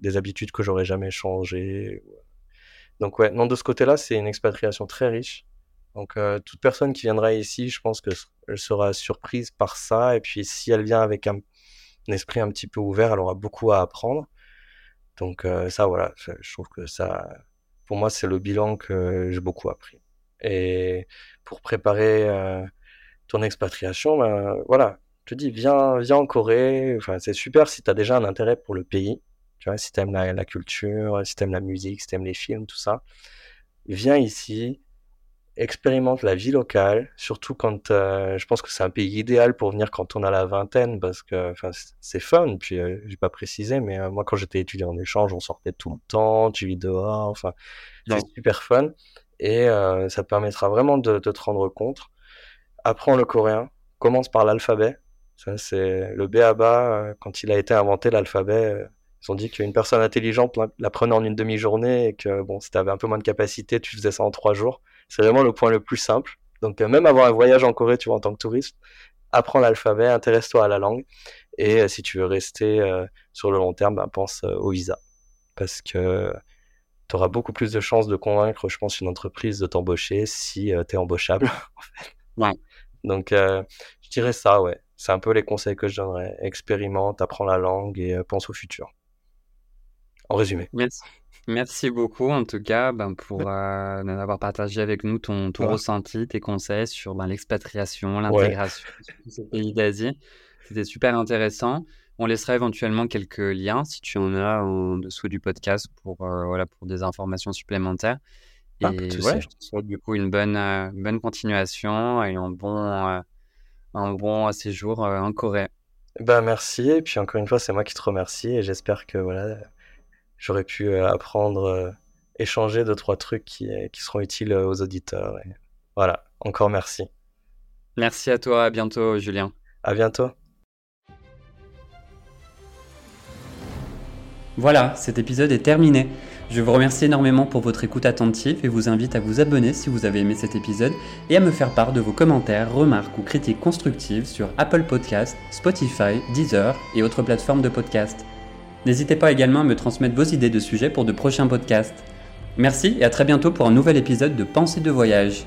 [0.00, 2.04] des habitudes que j'aurais jamais changées.
[3.00, 5.46] Donc ouais, non, de ce côté-là, c'est une expatriation très riche.
[5.94, 8.10] Donc toute personne qui viendra ici, je pense que
[8.46, 10.14] elle sera surprise par ça.
[10.16, 11.40] Et puis si elle vient avec un
[12.12, 14.28] esprit un petit peu ouvert, elle aura beaucoup à apprendre.
[15.18, 17.28] Donc euh, ça, voilà, je trouve que ça,
[17.86, 20.00] pour moi, c'est le bilan que j'ai beaucoup appris.
[20.40, 21.06] Et
[21.44, 22.64] pour préparer euh,
[23.28, 26.96] ton expatriation, ben, voilà, je te dis, viens, viens en Corée.
[26.96, 29.20] Enfin, c'est super si tu as déjà un intérêt pour le pays.
[29.58, 32.14] Tu vois, si tu aimes la, la, culture, si tu aimes la musique, si tu
[32.14, 33.02] aimes les films, tout ça.
[33.86, 34.80] Viens ici,
[35.58, 39.72] expérimente la vie locale, surtout quand euh, je pense que c'est un pays idéal pour
[39.72, 41.52] venir quand on a la vingtaine parce que
[42.00, 42.56] c'est fun.
[42.58, 45.72] Puis euh, j'ai pas précisé, mais euh, moi quand j'étais étudiant en échange, on sortait
[45.72, 47.54] tout le temps, tu vis dehors, enfin
[48.08, 48.90] c'est super fun
[49.40, 49.66] et
[50.08, 52.00] ça te permettra vraiment de, de, te rendre compte.
[52.84, 54.96] Apprends le coréen, commence par l'alphabet.
[55.36, 58.86] Ça c'est le B à bas quand il a été inventé l'alphabet.
[59.22, 62.78] Ils ont dit qu'une personne intelligente l'apprenait en une demi-journée et que bon, si tu
[62.78, 64.80] avais un peu moins de capacité, tu faisais ça en trois jours.
[65.08, 66.38] C'est vraiment le point le plus simple.
[66.62, 68.76] Donc, euh, même avoir un voyage en Corée, tu vois, en tant que touriste,
[69.32, 71.04] apprends l'alphabet, intéresse-toi à la langue.
[71.56, 74.98] Et euh, si tu veux rester euh, sur le long terme, ben, pense au visa.
[75.54, 76.32] Parce que
[77.08, 80.72] tu auras beaucoup plus de chances de convaincre, je pense, une entreprise de t'embaucher si
[80.88, 81.50] tu es embauchable.
[82.36, 82.52] ouais.
[83.04, 84.80] Donc, je dirais ça, ouais.
[84.96, 86.36] C'est un peu les conseils que je donnerais.
[86.40, 88.90] Expérimente, apprends la langue et pense au futur.
[90.28, 90.68] En résumé.
[90.72, 91.00] Merci.
[91.48, 96.28] Merci beaucoup en tout cas ben, pour euh, avoir partagé avec nous ton, ton ressenti,
[96.28, 98.86] tes conseils sur ben, l'expatriation, l'intégration
[99.24, 100.18] dans ces pays d'Asie.
[100.66, 101.86] C'était super intéressant.
[102.18, 106.44] On laissera éventuellement quelques liens si tu en as en dessous du podcast pour, euh,
[106.44, 108.18] voilà, pour des informations supplémentaires.
[108.80, 112.76] Et ouais, je te souhaite du coup une bonne, euh, bonne continuation et un bon,
[112.76, 115.68] un bon séjour en Corée.
[116.20, 116.90] Ben, merci.
[116.90, 119.56] Et puis encore une fois, c'est moi qui te remercie et j'espère que voilà,
[120.38, 121.90] j'aurais pu euh, apprendre, euh,
[122.38, 125.38] échanger deux, trois trucs qui, euh, qui seront utiles aux auditeurs.
[125.44, 125.50] Et
[125.96, 127.04] voilà, encore merci.
[127.96, 129.52] Merci à toi, à bientôt Julien.
[129.82, 130.30] À bientôt.
[134.56, 136.08] Voilà, cet épisode est terminé.
[136.50, 139.90] Je vous remercie énormément pour votre écoute attentive et vous invite à vous abonner si
[139.90, 140.94] vous avez aimé cet épisode
[141.28, 145.36] et à me faire part de vos commentaires, remarques ou critiques constructives sur Apple Podcasts,
[145.50, 148.24] Spotify, Deezer et autres plateformes de podcast.
[148.88, 152.02] N'hésitez pas également à me transmettre vos idées de sujets pour de prochains podcasts.
[152.56, 155.44] Merci et à très bientôt pour un nouvel épisode de Pensée de voyage.